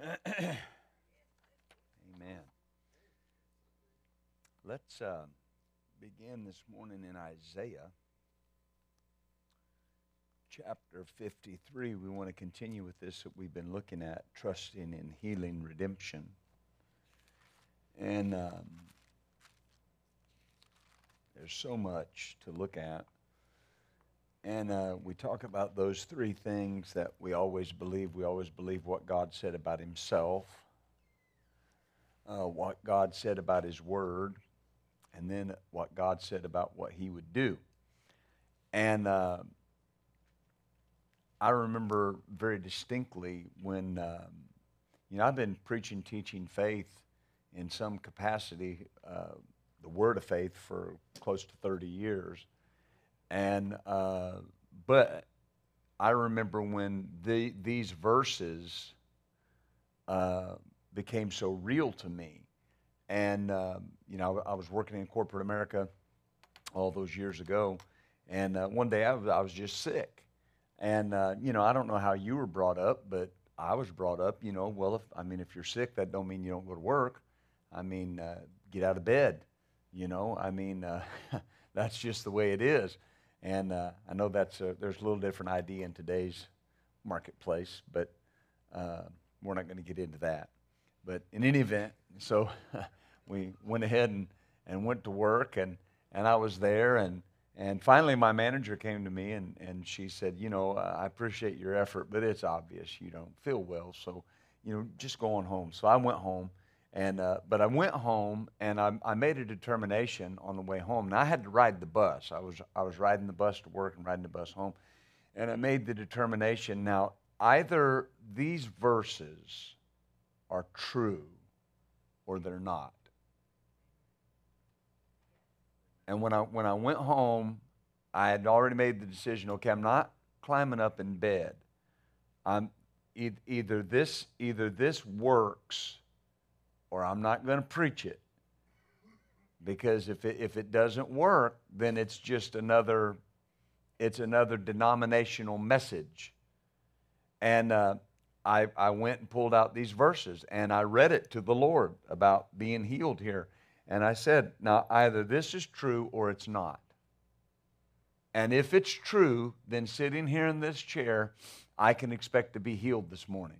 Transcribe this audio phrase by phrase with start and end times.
[0.00, 0.16] Amen.
[4.64, 5.24] Let's uh,
[6.00, 7.90] begin this morning in Isaiah
[10.50, 11.96] chapter 53.
[11.96, 16.26] We want to continue with this that we've been looking at trusting in healing redemption.
[18.00, 18.64] And um,
[21.36, 23.04] there's so much to look at.
[24.42, 28.14] And uh, we talk about those three things that we always believe.
[28.14, 30.46] We always believe what God said about Himself,
[32.26, 34.36] uh, what God said about His Word,
[35.14, 37.58] and then what God said about what He would do.
[38.72, 39.38] And uh,
[41.38, 44.30] I remember very distinctly when, um,
[45.10, 46.98] you know, I've been preaching, teaching faith
[47.54, 49.34] in some capacity, uh,
[49.82, 52.46] the Word of faith, for close to 30 years.
[53.30, 54.32] And uh,
[54.86, 55.24] but
[56.00, 58.94] I remember when the, these verses
[60.08, 60.54] uh,
[60.94, 62.42] became so real to me,
[63.08, 63.78] and uh,
[64.08, 65.88] you know I was working in corporate America
[66.74, 67.78] all those years ago,
[68.28, 70.24] and uh, one day I was, I was just sick,
[70.78, 73.90] and uh, you know I don't know how you were brought up, but I was
[73.90, 76.50] brought up, you know, well if I mean if you're sick, that don't mean you
[76.50, 77.22] don't go to work.
[77.72, 79.44] I mean, uh, get out of bed,
[79.92, 80.36] you know.
[80.40, 80.84] I mean,
[81.74, 82.98] that's just the way it is.
[83.42, 86.48] And uh, I know that's a, there's a little different idea in today's
[87.04, 88.12] marketplace, but
[88.74, 89.02] uh,
[89.42, 90.50] we're not going to get into that.
[91.04, 92.50] But in any event, so
[93.26, 94.26] we went ahead and,
[94.66, 95.78] and went to work, and,
[96.12, 96.98] and I was there.
[96.98, 97.22] And,
[97.56, 101.56] and finally, my manager came to me and, and she said, You know, I appreciate
[101.58, 103.94] your effort, but it's obvious you don't feel well.
[104.04, 104.24] So,
[104.64, 105.70] you know, just go on home.
[105.72, 106.50] So I went home
[106.92, 110.80] and, uh, but I went home and I, I, made a determination on the way
[110.80, 111.08] home.
[111.08, 112.32] Now I had to ride the bus.
[112.32, 114.74] I was, I was riding the bus to work and riding the bus home.
[115.36, 119.76] And I made the determination now, either these verses
[120.50, 121.22] are true
[122.26, 122.92] or they're not.
[126.08, 127.60] And when I, when I went home,
[128.12, 130.10] I had already made the decision okay, I'm not
[130.42, 131.54] climbing up in bed.
[132.44, 132.70] I'm,
[133.14, 135.99] either, this, either this works
[136.90, 138.20] or I'm not going to preach it.
[139.62, 143.18] Because if it, if it doesn't work, then it's just another,
[143.98, 146.32] it's another denominational message.
[147.40, 147.96] And uh,
[148.44, 151.94] I, I went and pulled out these verses and I read it to the Lord
[152.08, 153.48] about being healed here.
[153.86, 156.80] And I said, now either this is true or it's not.
[158.32, 161.34] And if it's true, then sitting here in this chair,
[161.76, 163.58] I can expect to be healed this morning.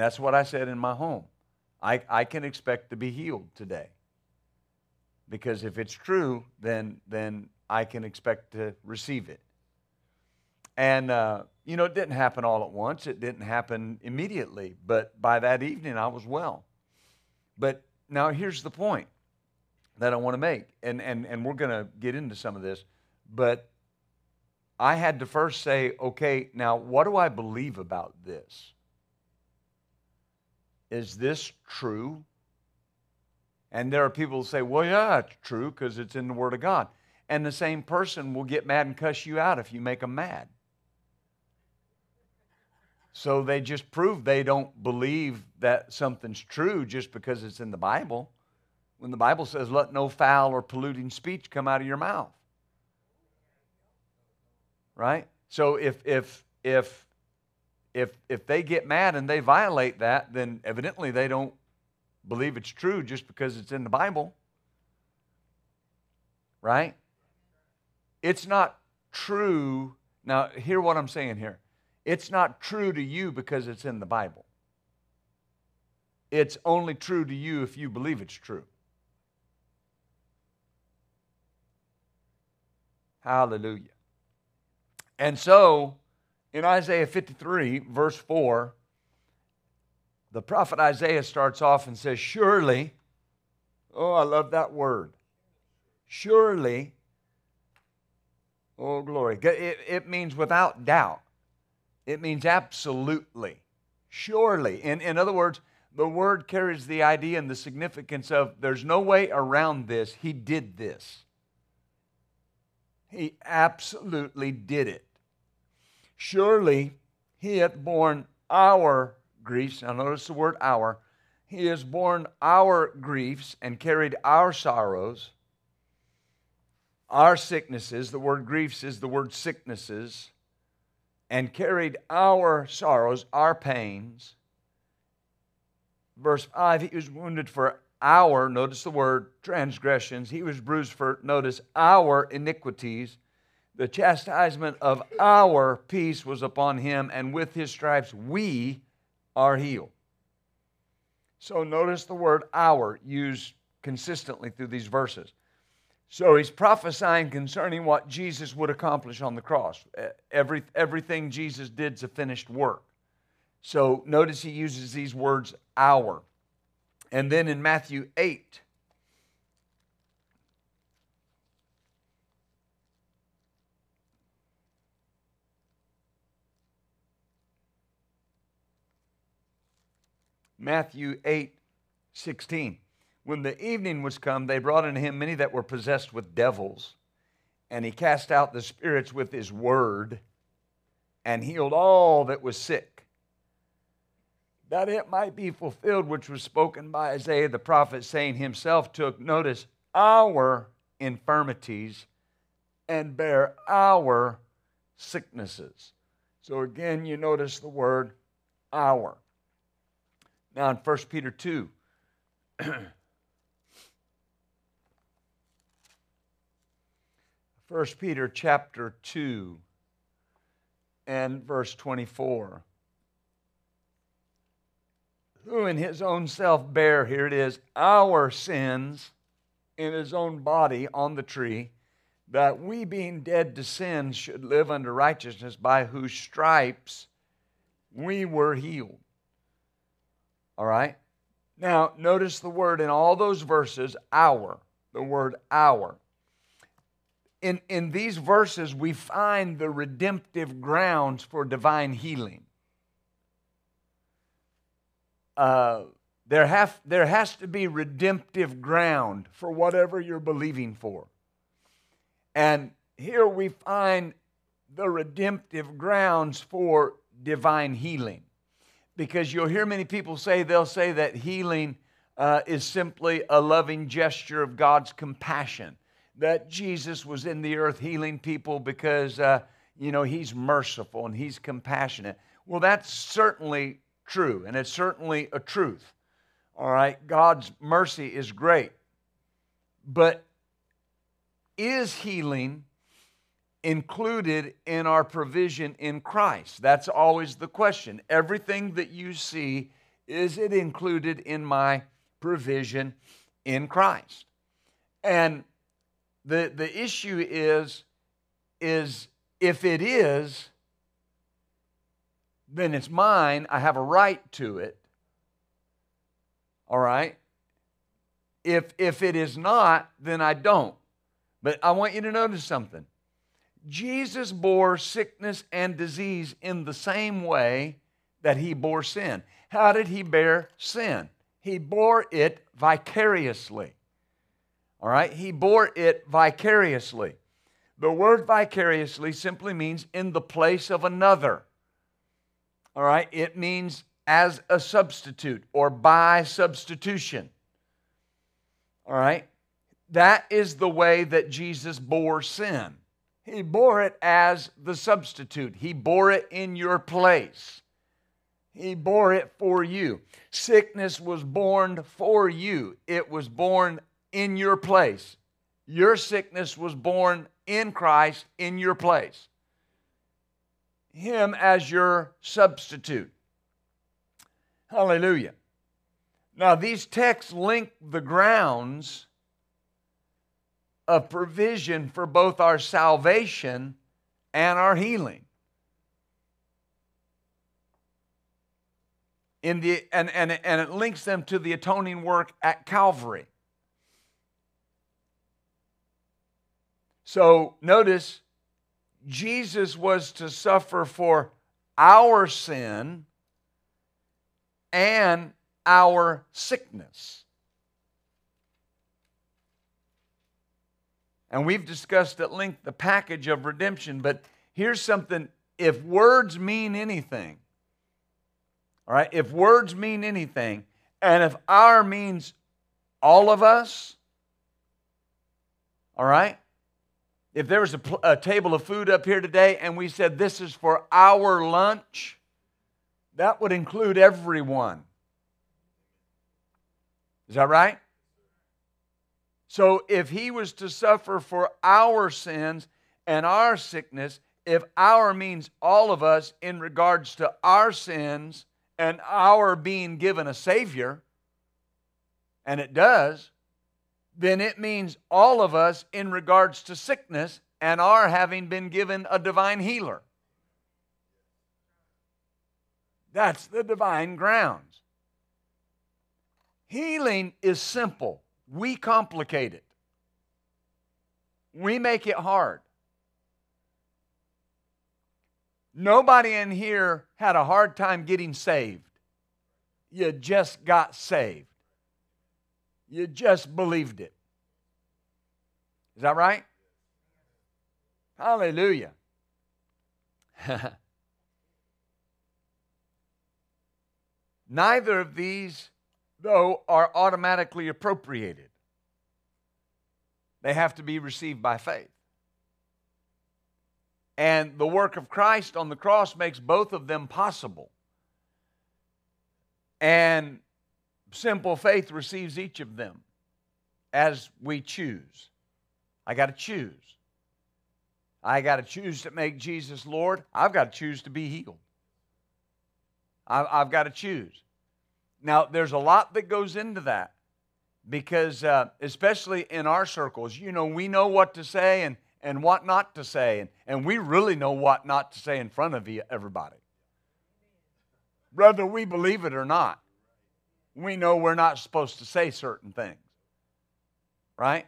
[0.00, 1.24] That's what I said in my home.
[1.82, 3.88] I, I can expect to be healed today.
[5.28, 9.40] Because if it's true, then, then I can expect to receive it.
[10.76, 14.76] And, uh, you know, it didn't happen all at once, it didn't happen immediately.
[14.86, 16.64] But by that evening, I was well.
[17.58, 19.08] But now here's the point
[19.98, 20.66] that I want to make.
[20.82, 22.84] And, and, and we're going to get into some of this.
[23.34, 23.68] But
[24.78, 28.72] I had to first say, okay, now what do I believe about this?
[30.92, 32.22] Is this true?
[33.72, 36.52] And there are people who say, well, yeah, it's true because it's in the Word
[36.52, 36.88] of God.
[37.30, 40.14] And the same person will get mad and cuss you out if you make them
[40.14, 40.48] mad.
[43.14, 47.78] So they just prove they don't believe that something's true just because it's in the
[47.78, 48.30] Bible.
[48.98, 52.32] When the Bible says, let no foul or polluting speech come out of your mouth.
[54.94, 55.26] Right?
[55.48, 57.06] So if, if, if
[57.94, 61.52] if, if they get mad and they violate that, then evidently they don't
[62.26, 64.34] believe it's true just because it's in the Bible.
[66.60, 66.94] Right?
[68.22, 68.78] It's not
[69.10, 69.96] true.
[70.24, 71.58] Now, hear what I'm saying here.
[72.04, 74.44] It's not true to you because it's in the Bible.
[76.30, 78.64] It's only true to you if you believe it's true.
[83.20, 83.82] Hallelujah.
[85.18, 85.96] And so,
[86.52, 88.74] in Isaiah 53, verse 4,
[90.32, 92.94] the prophet Isaiah starts off and says, Surely,
[93.94, 95.12] oh, I love that word.
[96.06, 96.94] Surely,
[98.78, 99.38] oh, glory.
[99.42, 101.20] It, it means without doubt,
[102.06, 103.60] it means absolutely.
[104.08, 104.82] Surely.
[104.82, 105.60] In, in other words,
[105.94, 110.16] the word carries the idea and the significance of there's no way around this.
[110.20, 111.24] He did this.
[113.08, 115.04] He absolutely did it.
[116.24, 116.94] Surely
[117.36, 119.82] he hath borne our griefs.
[119.82, 121.00] Now, notice the word our.
[121.48, 125.30] He has borne our griefs and carried our sorrows,
[127.10, 128.12] our sicknesses.
[128.12, 130.30] The word griefs is the word sicknesses.
[131.28, 134.36] and carried our sorrows, our pains.
[136.16, 140.30] Verse 5 He was wounded for our, notice the word, transgressions.
[140.30, 143.18] He was bruised for, notice, our iniquities.
[143.76, 148.80] The chastisement of our peace was upon him, and with his stripes we
[149.34, 149.90] are healed.
[151.38, 155.32] So notice the word our used consistently through these verses.
[156.08, 159.82] So he's prophesying concerning what Jesus would accomplish on the cross.
[160.30, 162.82] Every, everything Jesus did is a finished work.
[163.62, 166.22] So notice he uses these words our.
[167.10, 168.60] And then in Matthew 8,
[180.62, 181.56] Matthew 8,
[182.12, 182.78] 16.
[183.24, 186.94] When the evening was come, they brought unto him many that were possessed with devils,
[187.68, 190.20] and he cast out the spirits with his word,
[191.24, 193.06] and healed all that was sick,
[194.68, 199.18] that it might be fulfilled which was spoken by Isaiah the prophet, saying, Himself took
[199.18, 199.66] notice
[199.96, 200.68] our
[201.00, 202.06] infirmities
[202.88, 204.38] and bear our
[204.96, 205.92] sicknesses.
[206.40, 208.12] So again, you notice the word
[208.72, 209.16] our.
[210.54, 211.68] Now in 1 Peter 2,
[217.68, 219.58] 1 Peter chapter 2
[221.06, 222.62] and verse 24.
[225.46, 229.10] Who in his own self bare, here it is, our sins
[229.78, 231.70] in his own body on the tree,
[232.28, 237.06] that we being dead to sins should live unto righteousness, by whose stripes
[237.90, 238.98] we were healed.
[240.56, 240.96] All right?
[241.58, 244.58] Now, notice the word in all those verses, our,
[244.92, 245.96] the word our.
[247.40, 252.44] In, in these verses, we find the redemptive grounds for divine healing.
[255.36, 255.82] Uh,
[256.26, 261.06] there, have, there has to be redemptive ground for whatever you're believing for.
[262.34, 264.14] And here we find
[264.74, 268.22] the redemptive grounds for divine healing
[269.02, 271.76] because you'll hear many people say, they'll say that healing
[272.16, 275.76] uh, is simply a loving gesture of God's compassion.
[276.18, 279.40] That Jesus was in the earth healing people because, uh,
[279.76, 282.16] you know, he's merciful and he's compassionate.
[282.46, 285.92] Well, that's certainly true, and it's certainly a truth.
[286.54, 288.70] All right, God's mercy is great.
[289.84, 290.22] But
[291.58, 292.62] is healing
[293.62, 296.62] included in our provision in Christ?
[296.62, 298.02] That's always the question.
[298.08, 299.70] Everything that you see,
[300.06, 301.82] is it included in my
[302.20, 302.94] provision
[303.44, 304.26] in Christ?
[305.04, 305.44] And
[306.24, 307.84] the, the issue is,
[308.60, 309.08] is
[309.40, 310.48] if it is,
[312.52, 313.46] then it's mine.
[313.50, 314.76] I have a right to it.
[316.68, 317.16] All right?
[318.44, 320.74] If, if it is not, then I don't.
[321.42, 322.86] But I want you to notice something.
[323.68, 327.76] Jesus bore sickness and disease in the same way
[328.22, 329.22] that he bore sin.
[329.48, 331.08] How did he bear sin?
[331.40, 333.74] He bore it vicariously.
[334.80, 335.12] All right?
[335.12, 337.14] He bore it vicariously.
[337.78, 341.42] The word vicariously simply means in the place of another.
[342.74, 343.08] All right?
[343.12, 347.30] It means as a substitute or by substitution.
[348.86, 349.28] All right?
[349.90, 352.76] That is the way that Jesus bore sin.
[353.24, 357.62] He bore it as the substitute, He bore it in your place.
[358.54, 360.02] He bore it for you.
[360.30, 363.80] Sickness was borne for you, it was borne
[364.12, 365.16] in your place.
[365.66, 369.28] Your sickness was borne in Christ in your place.
[370.92, 373.10] Him as your substitute.
[374.66, 375.32] Hallelujah.
[376.36, 379.06] Now, these texts link the grounds
[380.92, 383.74] of provision for both our salvation
[384.34, 385.24] and our healing.
[389.42, 393.24] In the, and, and, and it links them to the atoning work at Calvary.
[397.04, 398.20] So notice,
[399.06, 401.32] Jesus was to suffer for
[401.78, 403.06] our sin
[404.72, 405.32] and
[405.64, 407.21] our sickness.
[411.32, 414.22] And we've discussed at length the package of redemption, but
[414.52, 417.38] here's something if words mean anything,
[418.86, 420.64] all right, if words mean anything,
[421.00, 422.34] and if our means
[423.00, 423.96] all of us,
[425.96, 426.38] all right,
[427.32, 430.18] if there was a, pl- a table of food up here today and we said
[430.18, 432.18] this is for our lunch,
[433.16, 434.82] that would include everyone.
[437.28, 437.78] Is that right?
[439.52, 442.68] So if he was to suffer for our sins
[443.06, 448.46] and our sickness, if our means all of us in regards to our sins
[448.78, 451.02] and our being given a Savior,
[452.46, 453.30] and it does,
[454.16, 459.06] then it means all of us in regards to sickness and our having been given
[459.10, 460.00] a divine healer.
[463.12, 464.80] That's the divine grounds.
[466.68, 468.21] Healing is simple,
[468.52, 469.64] we complicate it,
[471.54, 472.60] we make it hard.
[475.74, 478.82] Nobody in here had a hard time getting saved.
[479.90, 481.46] You just got saved.
[482.90, 484.12] You just believed it.
[485.96, 486.44] Is that right?
[488.18, 488.90] Hallelujah.
[494.48, 495.70] Neither of these,
[496.22, 498.48] though, are automatically appropriated.
[500.42, 501.88] They have to be received by faith.
[504.16, 507.70] And the work of Christ on the cross makes both of them possible.
[509.80, 510.38] And
[511.12, 513.00] simple faith receives each of them
[513.92, 515.30] as we choose.
[516.06, 516.74] I got to choose.
[518.22, 520.22] I got to choose to make Jesus Lord.
[520.32, 521.58] I've got to choose to be healed.
[523.26, 524.42] I've got to choose.
[525.22, 527.12] Now, there's a lot that goes into that
[527.88, 532.42] because, uh, especially in our circles, you know, we know what to say and, and
[532.42, 535.74] what not to say, and, and we really know what not to say in front
[535.74, 536.56] of everybody.
[538.34, 539.80] Whether we believe it or not,
[540.74, 542.96] we know we're not supposed to say certain things.
[544.38, 544.66] Right?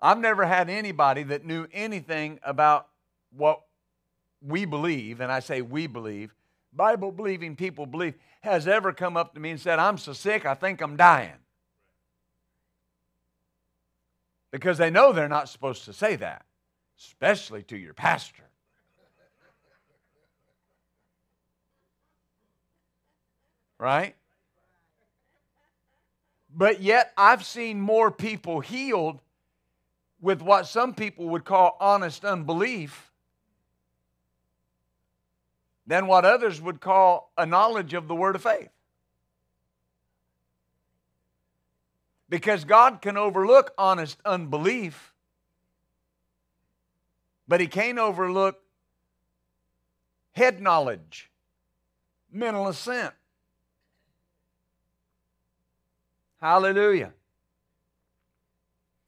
[0.00, 2.88] I've never had anybody that knew anything about
[3.36, 3.60] what
[4.40, 6.34] we believe, and I say we believe,
[6.74, 10.44] Bible believing people believe, has ever come up to me and said, I'm so sick,
[10.44, 11.32] I think I'm dying.
[14.50, 16.44] Because they know they're not supposed to say that,
[16.98, 18.44] especially to your pastor.
[23.78, 24.14] Right?
[26.56, 29.20] But yet, I've seen more people healed
[30.20, 33.10] with what some people would call honest unbelief
[35.86, 38.70] than what others would call a knowledge of the word of faith.
[42.28, 45.12] Because God can overlook honest unbelief,
[47.46, 48.60] but He can't overlook
[50.32, 51.30] head knowledge,
[52.32, 53.14] mental assent.
[56.40, 57.12] Hallelujah.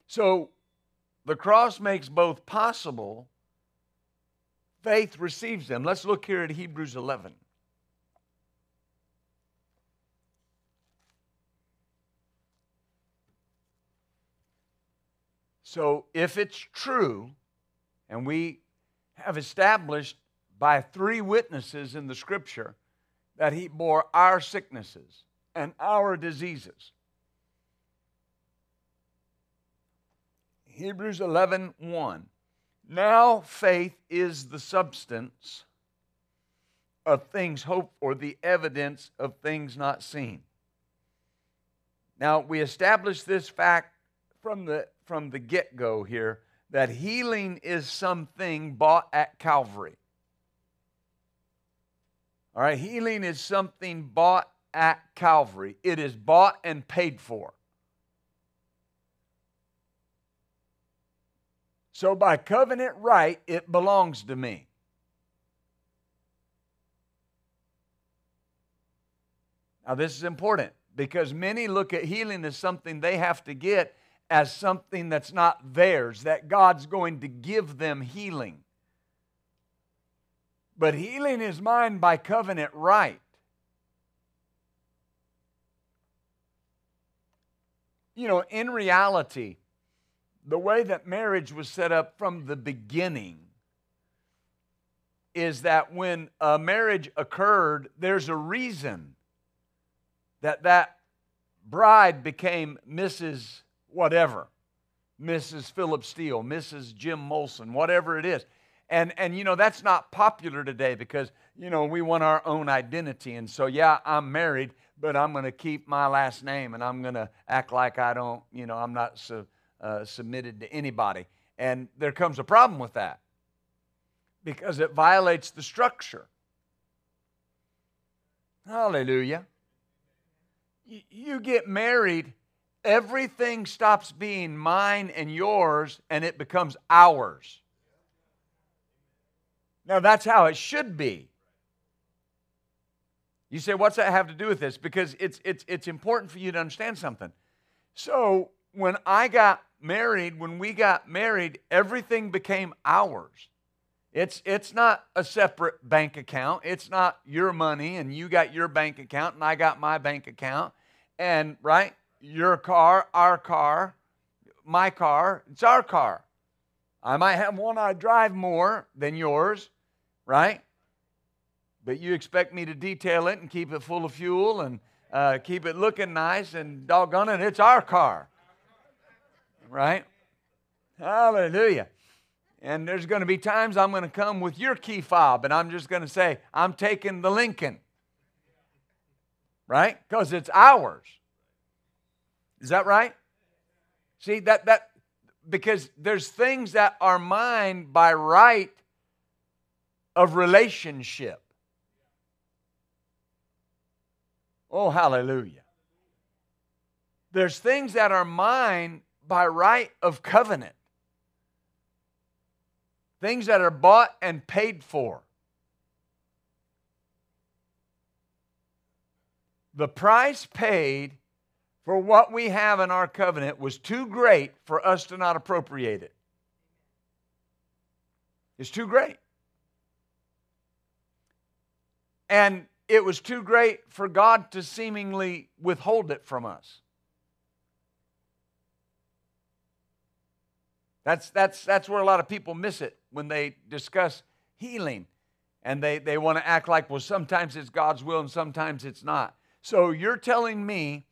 [0.06, 0.50] So
[1.26, 3.28] the cross makes both possible,
[4.86, 5.82] faith receives them.
[5.82, 7.34] Let's look here at Hebrews 11.
[15.64, 17.32] So, if it's true,
[18.08, 18.60] and we
[19.14, 20.18] have established
[20.56, 22.76] by three witnesses in the scripture
[23.38, 25.24] that he bore our sicknesses
[25.56, 26.92] and our diseases,
[30.66, 32.26] Hebrews 11 1.
[32.88, 35.64] Now faith is the substance
[37.04, 40.42] of things hoped for, the evidence of things not seen.
[42.18, 43.94] Now we establish this fact
[44.42, 46.40] from the from the get-go here
[46.70, 49.96] that healing is something bought at Calvary.
[52.54, 55.76] All right, healing is something bought at Calvary.
[55.82, 57.54] It is bought and paid for.
[61.98, 64.66] So, by covenant right, it belongs to me.
[69.88, 73.96] Now, this is important because many look at healing as something they have to get
[74.28, 78.58] as something that's not theirs, that God's going to give them healing.
[80.76, 83.22] But healing is mine by covenant right.
[88.14, 89.56] You know, in reality,
[90.46, 93.38] the way that marriage was set up from the beginning
[95.34, 99.14] is that when a marriage occurred, there's a reason
[100.40, 100.96] that that
[101.68, 103.62] bride became Mrs.
[103.88, 104.46] whatever,
[105.20, 105.70] Mrs.
[105.72, 106.94] Philip Steele, Mrs.
[106.94, 108.46] Jim Molson, whatever it is.
[108.88, 112.68] And, and you know, that's not popular today because, you know, we want our own
[112.68, 113.34] identity.
[113.34, 117.02] And so, yeah, I'm married, but I'm going to keep my last name and I'm
[117.02, 119.44] going to act like I don't, you know, I'm not so
[119.80, 121.26] uh, submitted to anybody.
[121.58, 123.20] And there comes a problem with that
[124.44, 126.26] because it violates the structure.
[128.66, 129.46] Hallelujah.
[130.86, 132.32] You get married,
[132.84, 137.60] everything stops being mine and yours, and it becomes ours.
[139.86, 141.28] Now, that's how it should be.
[143.50, 144.76] You say, what's that have to do with this?
[144.76, 147.32] Because it's, it's, it's important for you to understand something.
[147.94, 153.48] So, when I got married, when we got married, everything became ours.
[154.12, 156.62] It's, it's not a separate bank account.
[156.64, 160.26] It's not your money and you got your bank account and I got my bank
[160.26, 160.72] account.
[161.18, 163.94] And, right, your car, our car,
[164.64, 166.24] my car, it's our car.
[167.02, 169.70] I might have one I drive more than yours,
[170.24, 170.60] right?
[171.84, 174.80] But you expect me to detail it and keep it full of fuel and
[175.12, 178.28] uh, keep it looking nice and doggone it, it's our car.
[179.68, 180.04] Right?
[180.98, 181.88] Hallelujah.
[182.62, 185.52] And there's going to be times I'm going to come with your key fob and
[185.52, 187.78] I'm just going to say, I'm taking the Lincoln.
[189.68, 189.98] Right?
[190.08, 191.06] Because it's ours.
[192.60, 193.14] Is that right?
[194.18, 194.90] See, that, that,
[195.48, 198.70] because there's things that are mine by right
[200.14, 201.42] of relationship.
[204.70, 205.62] Oh, hallelujah.
[207.32, 210.74] There's things that are mine by right of covenant,
[213.20, 215.22] things that are bought and paid for.
[219.74, 221.12] The price paid
[221.84, 226.02] for what we have in our covenant was too great for us to not appropriate
[226.02, 226.12] it.
[228.58, 229.18] It's too great.
[232.28, 236.80] And it was too great for God to seemingly withhold it from us.
[241.06, 244.24] That's, that's, that's where a lot of people miss it when they discuss
[244.56, 245.06] healing.
[245.62, 249.04] And they, they want to act like, well, sometimes it's God's will and sometimes it's
[249.04, 249.36] not.
[249.62, 251.06] So you're telling me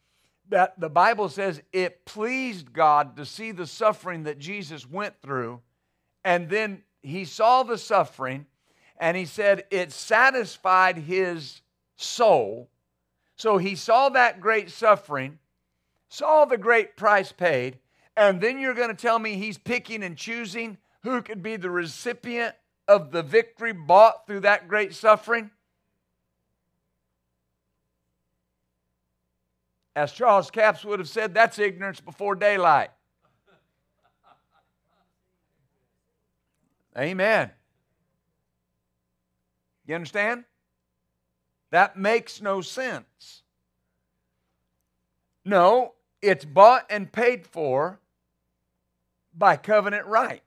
[0.48, 5.60] that the Bible says it pleased God to see the suffering that Jesus went through,
[6.24, 8.46] and then he saw the suffering,
[8.98, 11.62] and he said it satisfied his
[11.96, 12.68] soul.
[13.36, 15.38] So he saw that great suffering,
[16.08, 17.78] saw the great price paid,
[18.16, 21.70] and then you're going to tell me he's picking and choosing who could be the
[21.70, 22.54] recipient
[22.88, 25.50] of the victory bought through that great suffering?
[29.96, 32.90] As Charles Capps would have said, that's ignorance before daylight.
[36.96, 37.50] Amen.
[39.86, 40.44] You understand?
[41.70, 43.42] That makes no sense.
[45.44, 48.00] No, it's bought and paid for
[49.36, 50.42] by covenant right.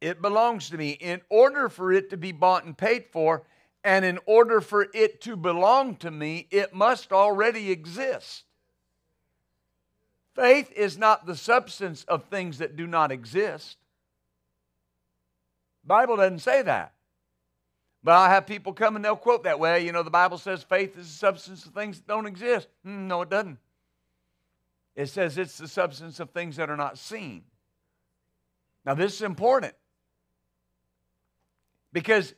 [0.00, 0.90] It belongs to me.
[0.90, 3.44] In order for it to be bought and paid for,
[3.84, 8.44] and in order for it to belong to me, it must already exist.
[10.34, 13.76] Faith is not the substance of things that do not exist.
[15.84, 16.92] Bible doesn't say that.
[18.02, 19.84] But I have people come and they'll quote that way.
[19.84, 22.68] You know, the Bible says faith is the substance of things that don't exist.
[22.86, 23.58] Mm, no, it doesn't.
[24.96, 27.42] It says it's the substance of things that are not seen.
[28.84, 29.74] Now, this is important
[31.92, 32.34] because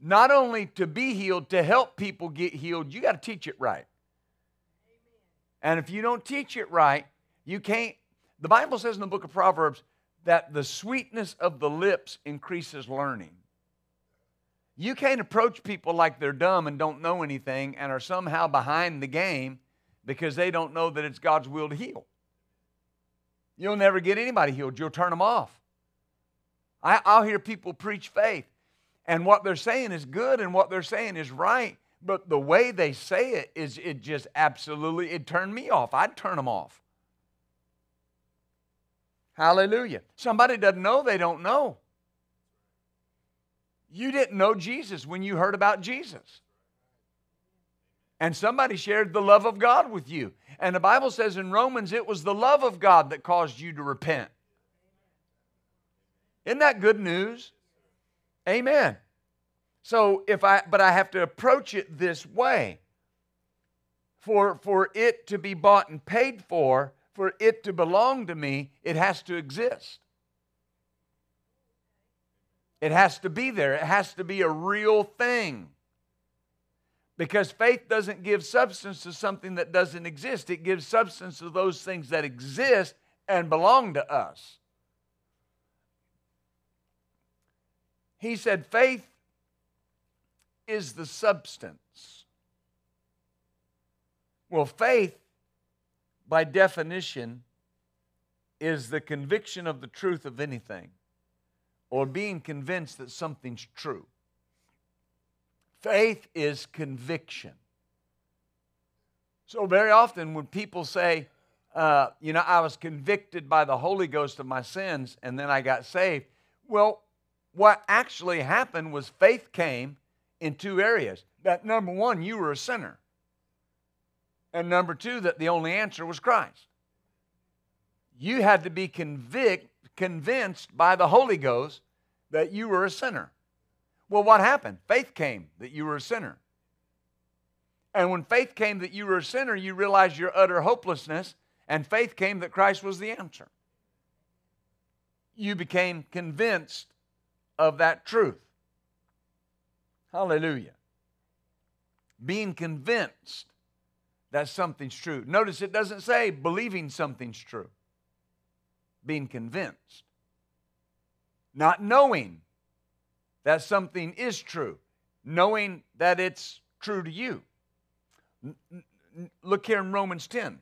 [0.00, 3.56] not only to be healed, to help people get healed, you got to teach it
[3.58, 3.86] right.
[5.62, 7.06] And if you don't teach it right,
[7.44, 7.94] you can't.
[8.40, 9.82] The Bible says in the book of Proverbs
[10.24, 13.30] that the sweetness of the lips increases learning.
[14.76, 19.02] You can't approach people like they're dumb and don't know anything and are somehow behind
[19.02, 19.60] the game
[20.04, 22.04] because they don't know that it's God's will to heal.
[23.56, 24.78] You'll never get anybody healed.
[24.78, 25.60] You'll turn them off.
[26.84, 28.44] I, will hear people preach faith,
[29.06, 32.70] and what they're saying is good and what they're saying is right, but the way
[32.70, 35.94] they say it is it just absolutely it turned me off.
[35.94, 36.82] I'd turn them off.
[39.32, 40.02] Hallelujah.
[40.14, 41.78] Somebody doesn't know, they don't know.
[43.90, 46.40] You didn't know Jesus when you heard about Jesus.
[48.20, 50.32] And somebody shared the love of God with you.
[50.60, 53.72] And the Bible says in Romans, it was the love of God that caused you
[53.72, 54.30] to repent.
[56.44, 57.52] Isn't that good news?
[58.48, 58.96] Amen.
[59.82, 62.80] So if I but I have to approach it this way.
[64.20, 68.70] For for it to be bought and paid for, for it to belong to me,
[68.82, 70.00] it has to exist.
[72.80, 75.68] It has to be there, it has to be a real thing.
[77.16, 81.82] Because faith doesn't give substance to something that doesn't exist, it gives substance to those
[81.82, 82.94] things that exist
[83.28, 84.58] and belong to us.
[88.24, 89.06] He said, faith
[90.66, 92.24] is the substance.
[94.48, 95.14] Well, faith,
[96.26, 97.42] by definition,
[98.58, 100.88] is the conviction of the truth of anything
[101.90, 104.06] or being convinced that something's true.
[105.82, 107.52] Faith is conviction.
[109.44, 111.28] So, very often when people say,
[111.74, 115.50] uh, you know, I was convicted by the Holy Ghost of my sins and then
[115.50, 116.24] I got saved,
[116.66, 117.03] well,
[117.54, 119.96] what actually happened was faith came
[120.40, 121.24] in two areas.
[121.42, 122.98] That number one, you were a sinner.
[124.52, 126.68] And number two, that the only answer was Christ.
[128.18, 131.80] You had to be convict, convinced by the Holy Ghost
[132.30, 133.30] that you were a sinner.
[134.08, 134.78] Well, what happened?
[134.86, 136.38] Faith came that you were a sinner.
[137.94, 141.34] And when faith came that you were a sinner, you realized your utter hopelessness,
[141.68, 143.48] and faith came that Christ was the answer.
[145.36, 146.93] You became convinced
[147.58, 148.38] of that truth.
[150.12, 150.74] Hallelujah.
[152.24, 153.46] Being convinced
[154.30, 155.24] that something's true.
[155.26, 157.70] Notice it doesn't say believing something's true,
[159.04, 160.04] being convinced.
[161.54, 162.40] Not knowing
[163.44, 164.78] that something is true,
[165.24, 167.42] knowing that it's true to you.
[169.42, 170.58] Look here in Romans 10.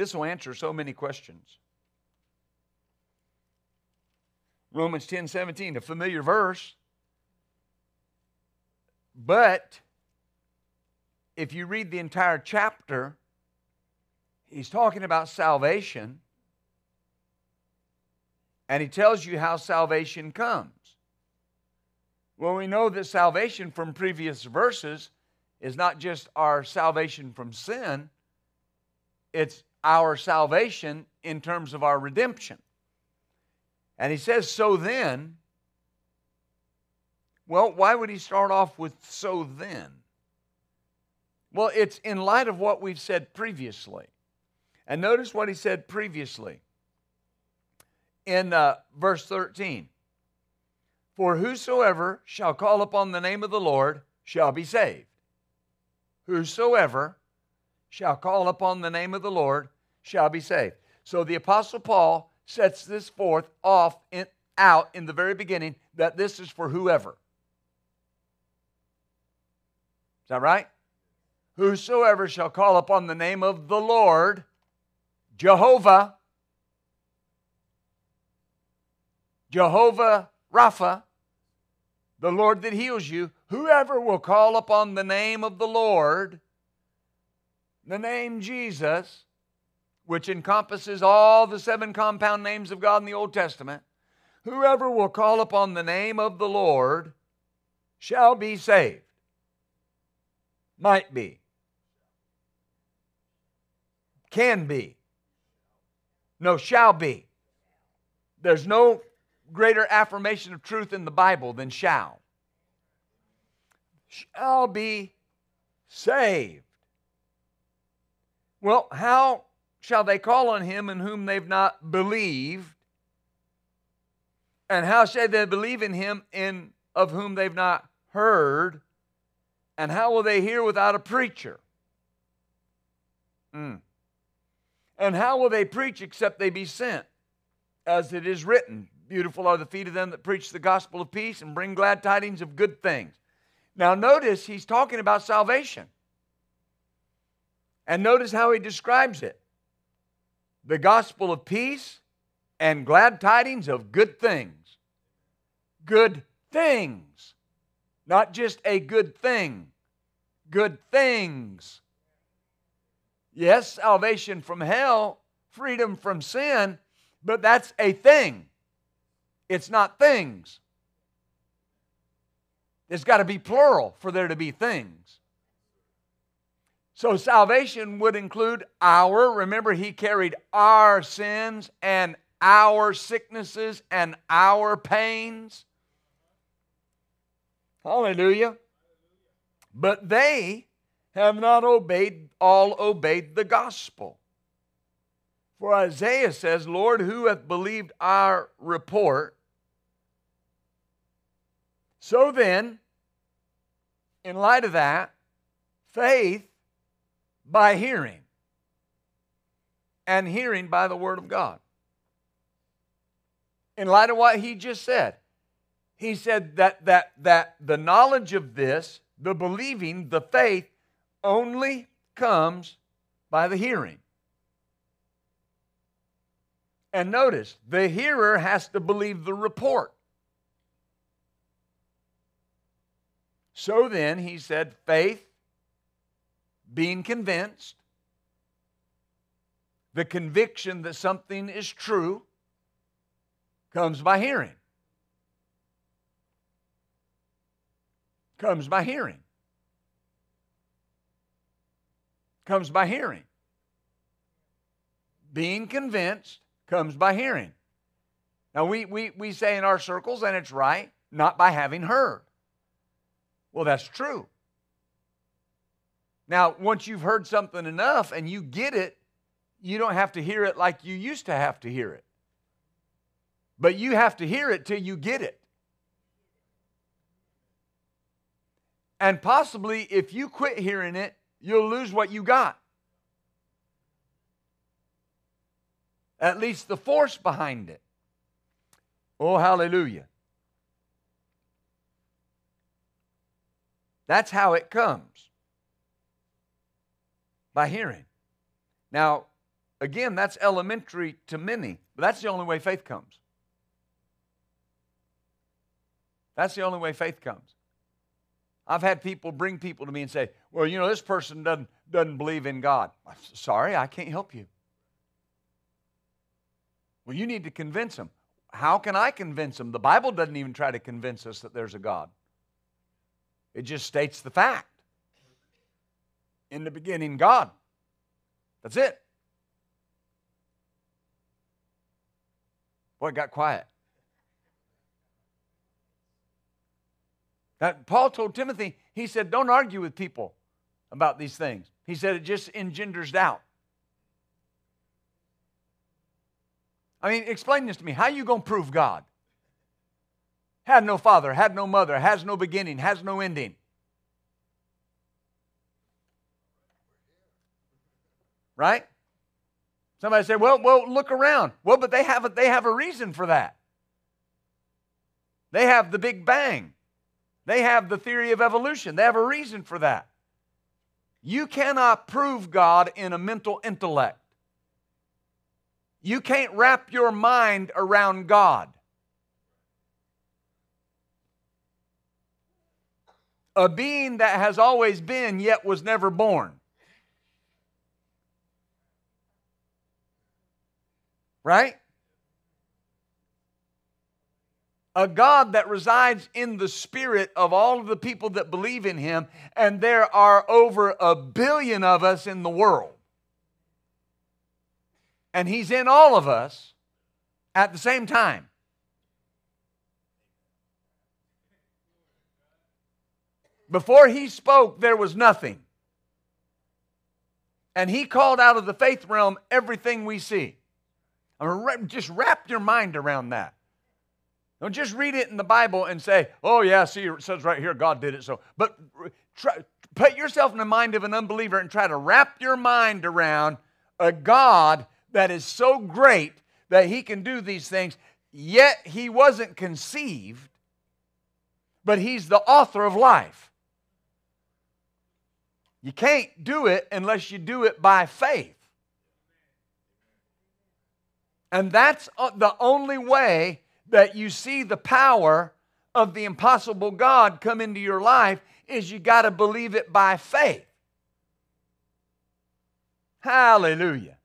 [0.00, 1.58] This will answer so many questions.
[4.72, 6.74] Romans 10 17, a familiar verse.
[9.14, 9.78] But
[11.36, 13.14] if you read the entire chapter,
[14.48, 16.20] he's talking about salvation.
[18.70, 20.96] And he tells you how salvation comes.
[22.38, 25.10] Well, we know that salvation from previous verses
[25.60, 28.08] is not just our salvation from sin,
[29.34, 32.58] it's our salvation in terms of our redemption.
[33.98, 35.36] And he says, So then,
[37.46, 39.88] well, why would he start off with so then?
[41.52, 44.06] Well, it's in light of what we've said previously.
[44.86, 46.60] And notice what he said previously
[48.26, 49.88] in uh, verse 13
[51.16, 55.06] For whosoever shall call upon the name of the Lord shall be saved.
[56.26, 57.18] Whosoever
[57.90, 59.68] shall call upon the name of the Lord
[60.00, 60.76] shall be saved.
[61.04, 64.26] So the Apostle Paul sets this forth off in,
[64.56, 67.10] out in the very beginning that this is for whoever.
[70.24, 70.68] Is that right?
[71.56, 74.44] Whosoever shall call upon the name of the Lord,
[75.36, 76.14] Jehovah,
[79.50, 81.02] Jehovah Rapha,
[82.20, 86.40] the Lord that heals you, whoever will call upon the name of the Lord
[87.86, 89.24] the name Jesus,
[90.06, 93.82] which encompasses all the seven compound names of God in the Old Testament,
[94.44, 97.12] whoever will call upon the name of the Lord
[97.98, 99.02] shall be saved.
[100.78, 101.40] Might be.
[104.30, 104.96] Can be.
[106.38, 107.26] No, shall be.
[108.40, 109.02] There's no
[109.52, 112.20] greater affirmation of truth in the Bible than shall.
[114.08, 115.14] Shall be
[115.88, 116.64] saved.
[118.60, 119.44] Well, how
[119.80, 122.74] shall they call on him in whom they've not believed?
[124.68, 128.82] And how shall they believe in him in of whom they've not heard?
[129.78, 131.58] And how will they hear without a preacher?
[133.54, 133.80] Mm.
[134.98, 137.06] And how will they preach except they be sent?
[137.86, 141.10] As it is written, Beautiful are the feet of them that preach the gospel of
[141.10, 143.18] peace and bring glad tidings of good things.
[143.74, 145.86] Now, notice he's talking about salvation.
[147.90, 149.36] And notice how he describes it
[150.64, 151.98] the gospel of peace
[152.60, 154.76] and glad tidings of good things.
[155.84, 156.22] Good
[156.52, 157.34] things.
[158.06, 159.72] Not just a good thing,
[160.50, 161.80] good things.
[163.34, 165.18] Yes, salvation from hell,
[165.50, 166.78] freedom from sin,
[167.24, 168.46] but that's a thing.
[169.48, 170.60] It's not things.
[172.88, 175.19] It's got to be plural for there to be things.
[177.00, 184.76] So salvation would include our, remember, he carried our sins and our sicknesses and our
[184.76, 185.64] pains.
[187.82, 188.58] Hallelujah.
[189.74, 190.66] But they
[191.14, 194.18] have not obeyed, all obeyed the gospel.
[195.58, 199.38] For Isaiah says, Lord, who hath believed our report?
[201.98, 202.78] So then,
[204.22, 205.14] in light of that,
[205.92, 206.49] faith
[207.50, 208.20] by hearing,
[210.06, 211.58] and hearing by the Word of God.
[213.76, 215.16] In light of what he just said,
[215.96, 220.66] he said that, that, that the knowledge of this, the believing, the faith,
[221.22, 222.76] only comes
[223.30, 223.98] by the hearing.
[226.92, 229.92] And notice, the hearer has to believe the report.
[233.52, 235.24] So then, he said, faith,
[236.72, 237.76] being convinced,
[239.94, 242.22] the conviction that something is true,
[243.72, 244.52] comes by hearing.
[248.38, 249.18] Comes by hearing.
[252.46, 253.24] Comes by hearing.
[255.32, 257.52] Being convinced comes by hearing.
[258.54, 262.22] Now, we, we, we say in our circles, and it's right, not by having heard.
[263.52, 264.26] Well, that's true.
[266.30, 268.96] Now, once you've heard something enough and you get it,
[269.60, 272.04] you don't have to hear it like you used to have to hear it.
[273.58, 275.40] But you have to hear it till you get it.
[279.00, 282.60] And possibly, if you quit hearing it, you'll lose what you got.
[286.20, 287.80] At least the force behind it.
[289.18, 290.06] Oh, hallelujah.
[294.06, 295.29] That's how it comes
[297.54, 298.04] by hearing.
[298.92, 299.26] Now,
[299.80, 303.18] again, that's elementary to many, but that's the only way faith comes.
[306.36, 307.54] That's the only way faith comes.
[308.66, 311.68] I've had people bring people to me and say, Well, you know, this person doesn't,
[311.90, 312.90] doesn't believe in God.
[313.06, 314.46] I'm sorry, I can't help you.
[317.04, 318.10] Well, you need to convince them.
[318.52, 319.72] How can I convince them?
[319.72, 322.08] The Bible doesn't even try to convince us that there's a God,
[323.54, 324.69] it just states the fact.
[326.50, 327.50] In the beginning, God.
[328.62, 329.00] That's it.
[332.98, 333.66] Boy, it got quiet.
[337.60, 340.34] That Paul told Timothy, he said, don't argue with people
[340.90, 341.70] about these things.
[341.86, 343.42] He said it just engenders doubt.
[347.02, 347.92] I mean, explain this to me.
[347.92, 349.04] How you going to prove God?
[350.64, 353.56] Had no father, had no mother, has no beginning, has no ending.
[358.60, 358.84] Right?
[360.02, 361.52] Somebody say, well, well, look around.
[361.64, 363.56] Well, but they have a, they have a reason for that.
[365.50, 366.74] They have the Big Bang.
[367.46, 368.96] They have the theory of evolution.
[368.96, 370.08] They have a reason for that.
[371.22, 374.18] You cannot prove God in a mental intellect.
[376.02, 378.68] You can't wrap your mind around God.
[383.56, 386.59] A being that has always been yet was never born.
[391.42, 391.76] Right?
[394.94, 398.98] a God that resides in the spirit of all of the people that believe in
[398.98, 399.26] Him,
[399.56, 402.92] and there are over a billion of us in the world.
[405.32, 406.74] And He's in all of us
[407.54, 408.48] at the same time.
[413.70, 415.60] Before He spoke, there was nothing.
[417.76, 420.56] And He called out of the faith realm everything we see.
[421.40, 423.54] I mean, just wrap your mind around that.
[424.60, 427.58] Don't just read it in the Bible and say, oh, yeah, see, it says right
[427.58, 428.40] here, God did it so.
[428.58, 428.78] But
[429.34, 433.06] try, put yourself in the mind of an unbeliever and try to wrap your mind
[433.06, 433.56] around
[433.98, 436.34] a God that is so great
[436.68, 437.96] that he can do these things,
[438.32, 440.50] yet he wasn't conceived,
[441.84, 443.50] but he's the author of life.
[445.82, 448.59] You can't do it unless you do it by faith.
[451.52, 455.52] And that's uh, the only way that you see the power
[455.94, 460.16] of the impossible God come into your life is you got to believe it by
[460.16, 460.64] faith.
[463.20, 464.16] Hallelujah.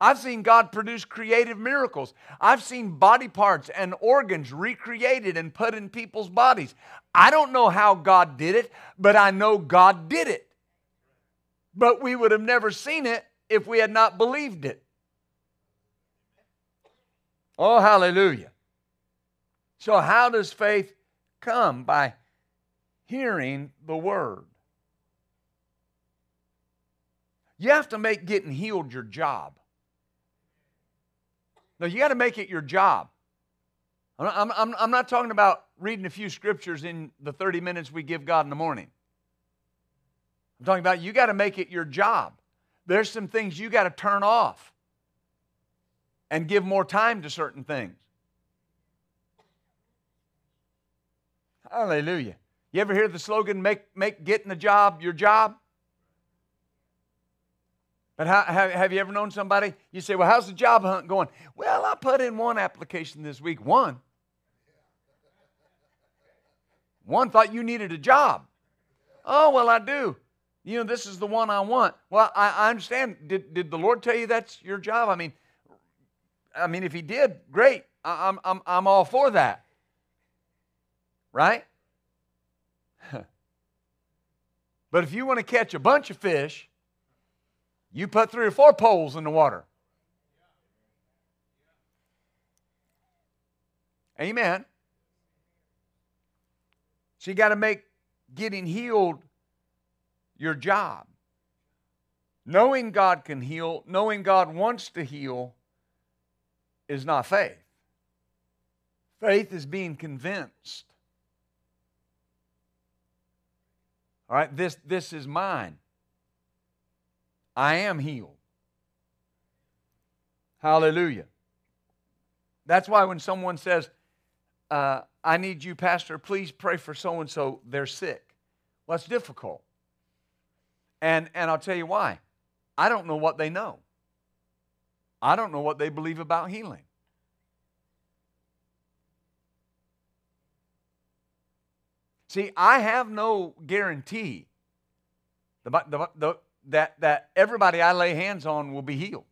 [0.00, 2.14] I've seen God produce creative miracles.
[2.40, 6.74] I've seen body parts and organs recreated and put in people's bodies.
[7.14, 10.48] I don't know how God did it, but I know God did it.
[11.74, 14.82] But we would have never seen it if we had not believed it.
[17.62, 18.52] Oh, hallelujah.
[19.80, 20.94] So, how does faith
[21.42, 21.84] come?
[21.84, 22.14] By
[23.04, 24.46] hearing the word.
[27.58, 29.58] You have to make getting healed your job.
[31.78, 33.08] No, you got to make it your job.
[34.18, 38.02] I'm, I'm, I'm not talking about reading a few scriptures in the 30 minutes we
[38.02, 38.86] give God in the morning.
[40.60, 42.32] I'm talking about you got to make it your job.
[42.86, 44.72] There's some things you got to turn off
[46.30, 47.94] and give more time to certain things.
[51.70, 52.36] Hallelujah.
[52.72, 55.56] You ever hear the slogan, make, make getting the job your job?
[58.16, 59.74] But how, have, have you ever known somebody?
[59.92, 61.28] You say, well, how's the job hunt going?
[61.56, 63.64] Well, I put in one application this week.
[63.64, 63.98] One.
[67.06, 68.46] One thought you needed a job.
[69.24, 70.16] Oh, well, I do.
[70.64, 71.94] You know, this is the one I want.
[72.10, 73.16] Well, I, I understand.
[73.26, 75.08] Did, did the Lord tell you that's your job?
[75.08, 75.32] I mean,
[76.56, 77.84] I mean, if He did, great.
[78.04, 79.64] I, I'm, I'm, I'm all for that.
[81.32, 81.64] Right?
[83.12, 86.68] but if you want to catch a bunch of fish,
[87.92, 89.64] you put three or four poles in the water.
[94.20, 94.64] Amen.
[97.18, 97.84] So you got to make
[98.34, 99.22] getting healed
[100.36, 101.06] your job.
[102.46, 105.54] Knowing God can heal, knowing God wants to heal,
[106.90, 107.56] is not faith.
[109.20, 110.84] Faith is being convinced.
[114.28, 115.78] All right, this, this is mine.
[117.56, 118.36] I am healed.
[120.58, 121.26] Hallelujah.
[122.66, 123.90] That's why when someone says,
[124.70, 128.22] uh, I need you, Pastor, please pray for so and so, they're sick.
[128.86, 129.62] Well, that's difficult.
[131.02, 132.18] And, and I'll tell you why.
[132.78, 133.78] I don't know what they know,
[135.22, 136.82] I don't know what they believe about healing.
[142.28, 144.46] See, I have no guarantee
[145.64, 146.36] the, the, the,
[146.68, 149.24] that, that everybody I lay hands on will be healed.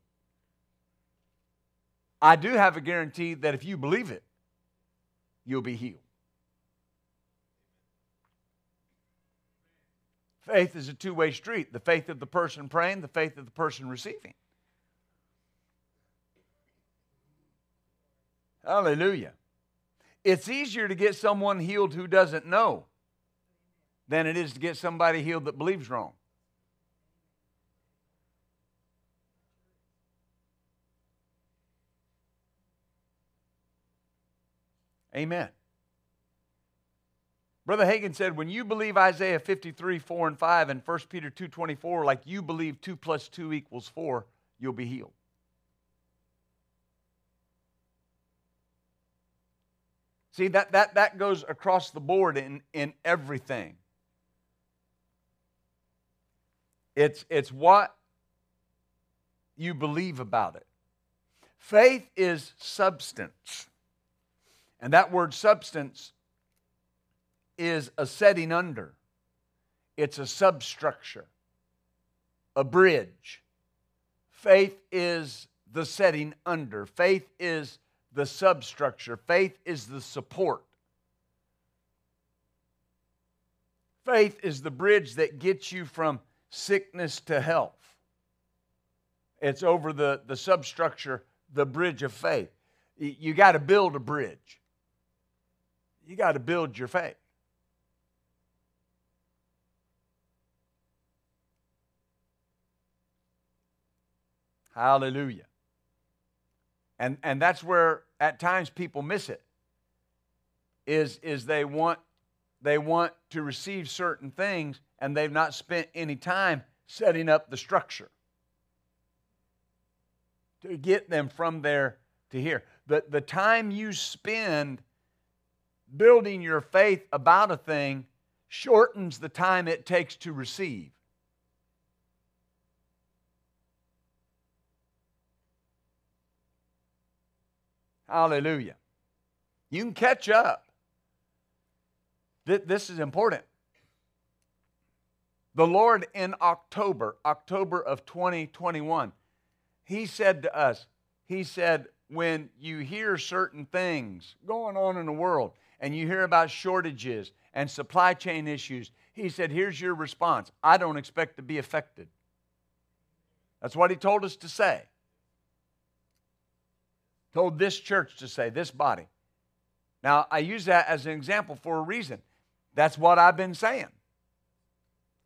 [2.21, 4.25] I do have a guarantee that if you believe it,
[5.47, 6.01] you'll be healed.
[10.41, 13.45] Faith is a two way street the faith of the person praying, the faith of
[13.45, 14.35] the person receiving.
[18.69, 19.33] Hallelujah.
[20.23, 22.85] It's easier to get someone healed who doesn't know
[24.07, 26.13] than it is to get somebody healed that believes wrong.
[35.17, 35.49] Amen.
[37.65, 41.49] Brother Hagin said, when you believe Isaiah 53, 4 and 5 and 1 Peter 2,
[41.49, 44.27] 24, like you believe 2 plus 2 equals 4,
[44.59, 45.13] you'll be healed.
[50.39, 53.75] See, that, that, that goes across the board in, in everything.
[56.95, 57.93] It's, it's what
[59.57, 60.65] you believe about it.
[61.59, 63.67] Faith is substance.
[64.79, 66.13] And that word substance
[67.59, 68.95] is a setting under,
[69.97, 71.27] it's a substructure,
[72.55, 73.43] a bridge.
[74.31, 77.81] Faith is the setting under, faith is
[78.19, 80.65] the substructure, faith is the support.
[84.05, 86.19] Faith is the bridge that gets you from
[86.51, 87.79] sickness to health.
[89.41, 91.23] It's over the, the substructure,
[91.55, 92.51] the bridge of faith.
[92.97, 94.61] You got to build a bridge.
[96.05, 97.15] You got to build your faith.
[104.75, 105.47] Hallelujah.
[106.99, 109.43] And, and that's where at times people miss it.
[110.87, 111.99] Is, is they want
[112.61, 117.57] they want to receive certain things and they've not spent any time setting up the
[117.57, 118.11] structure
[120.63, 121.99] to get them from there
[122.31, 122.65] to here.
[122.87, 124.83] The, the time you spend
[125.97, 128.07] building your faith about a thing
[128.49, 130.91] shortens the time it takes to receive.
[138.09, 138.77] Hallelujah.
[139.71, 140.65] You can catch up.
[142.47, 143.43] This is important.
[145.55, 149.13] The Lord in October, October of 2021,
[149.85, 150.87] He said to us,
[151.27, 156.23] He said, when you hear certain things going on in the world and you hear
[156.23, 161.43] about shortages and supply chain issues, He said, here's your response I don't expect to
[161.43, 162.09] be affected.
[163.61, 164.85] That's what He told us to say.
[167.35, 169.07] Told this church to say, this body.
[170.03, 172.23] Now, I use that as an example for a reason.
[172.75, 173.89] That's what I've been saying.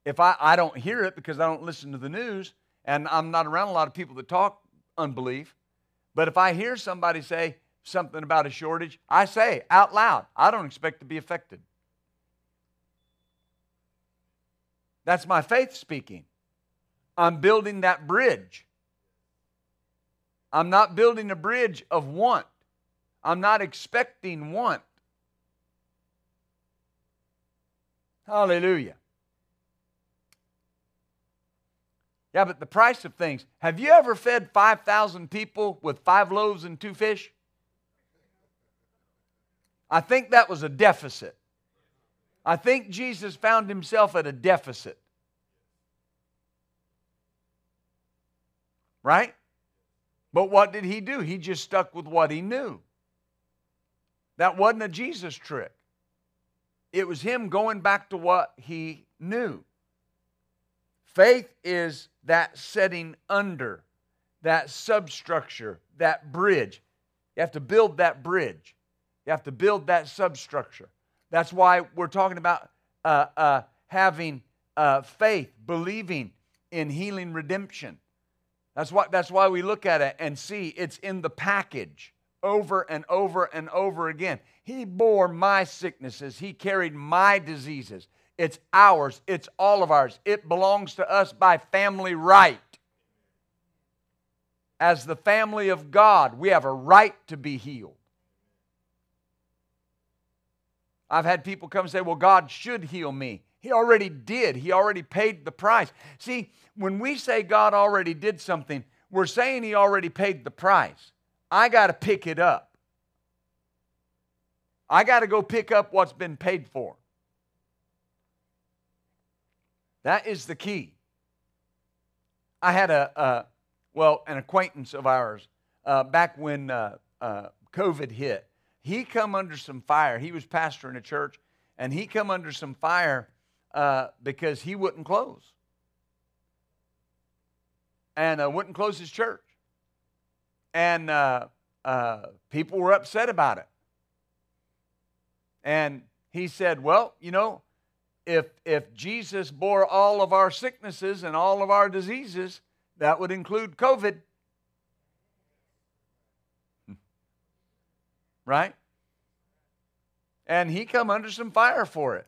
[0.05, 3.31] If I, I don't hear it because I don't listen to the news, and I'm
[3.31, 4.61] not around a lot of people that talk
[4.99, 5.55] unbelief,
[6.15, 10.51] but if I hear somebody say, something about a shortage, I say out loud, I
[10.51, 11.61] don't expect to be affected.
[15.05, 16.25] That's my faith speaking.
[17.17, 18.67] I'm building that bridge.
[20.53, 22.47] I'm not building a bridge of want.
[23.25, 24.83] I'm not expecting want.
[28.27, 28.95] Hallelujah.
[32.35, 33.45] Yeah, but the price of things.
[33.59, 37.31] Have you ever fed 5,000 people with five loaves and two fish?
[39.91, 41.37] I think that was a deficit.
[42.45, 44.99] I think Jesus found himself at a deficit.
[49.03, 49.35] Right?
[50.33, 51.21] But what did he do?
[51.21, 52.81] He just stuck with what he knew.
[54.39, 55.73] That wasn't a Jesus trick.
[56.93, 59.63] It was him going back to what he knew.
[61.05, 63.85] Faith is that setting under,
[64.43, 66.83] that substructure, that bridge.
[67.37, 68.75] You have to build that bridge.
[69.27, 70.89] You have to build that substructure.
[71.31, 72.69] That's why we're talking about
[73.05, 74.43] uh, uh, having
[74.77, 76.33] uh, faith, believing
[76.71, 77.99] in healing redemption.
[78.75, 82.83] That's why, that's why we look at it and see it's in the package over
[82.91, 84.41] and over and over again.
[84.65, 88.09] He bore my sicknesses, He carried my diseases.
[88.39, 90.19] It's ours, it's all of ours.
[90.25, 92.59] It belongs to us by family right.
[94.81, 97.95] As the family of God, we have a right to be healed.
[101.09, 103.43] I've had people come say, Well, God should heal me.
[103.63, 105.91] He already did, He already paid the price.
[106.19, 111.13] See, when we say God already did something, we're saying He already paid the price.
[111.51, 112.77] I got to pick it up.
[114.91, 116.97] I got to go pick up what's been paid for.
[120.03, 120.95] That is the key.
[122.61, 123.47] I had a,
[123.95, 125.47] well, an acquaintance of ours
[125.87, 128.47] uh, back when uh, uh, COVID hit.
[128.83, 130.19] He come under some fire.
[130.19, 131.39] He was pastoring a church,
[131.79, 133.29] and he come under some fire
[133.75, 135.53] uh, because he wouldn't close
[138.17, 139.43] and uh, wouldn't close his church.
[140.75, 141.49] And uh,
[141.85, 143.67] uh, people were upset about it.
[145.65, 147.63] And he said, Well, you know,
[148.27, 152.61] if, if Jesus bore all of our sicknesses and all of our diseases,
[152.99, 154.19] that would include COVID.
[158.45, 158.75] Right?
[160.47, 162.27] And he come under some fire for it.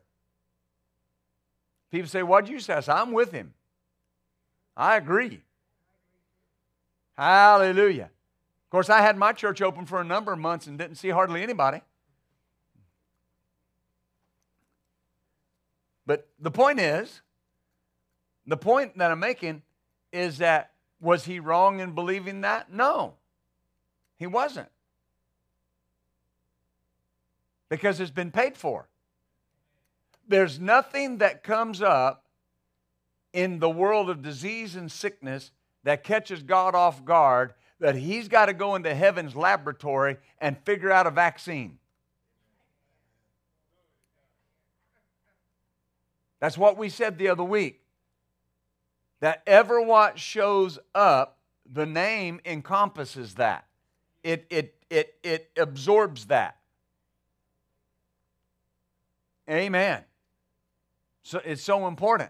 [1.95, 2.73] People say, What'd you say?
[2.73, 3.53] I said, I'm with him.
[4.75, 5.39] I agree.
[7.17, 8.09] Hallelujah.
[8.65, 11.07] Of course, I had my church open for a number of months and didn't see
[11.07, 11.79] hardly anybody.
[16.05, 17.21] But the point is,
[18.45, 19.61] the point that I'm making
[20.11, 22.73] is that was he wrong in believing that?
[22.73, 23.13] No,
[24.17, 24.67] he wasn't.
[27.69, 28.89] Because it's been paid for.
[30.27, 32.25] There's nothing that comes up
[33.33, 35.51] in the world of disease and sickness
[35.83, 40.91] that catches God off guard that he's got to go into heaven's laboratory and figure
[40.91, 41.77] out a vaccine.
[46.39, 47.81] That's what we said the other week.
[49.19, 51.39] That ever what shows up,
[51.71, 53.65] the name encompasses that.
[54.23, 56.57] It, it, it, it absorbs that.
[59.49, 60.03] Amen.
[61.25, 62.29] So it's so important.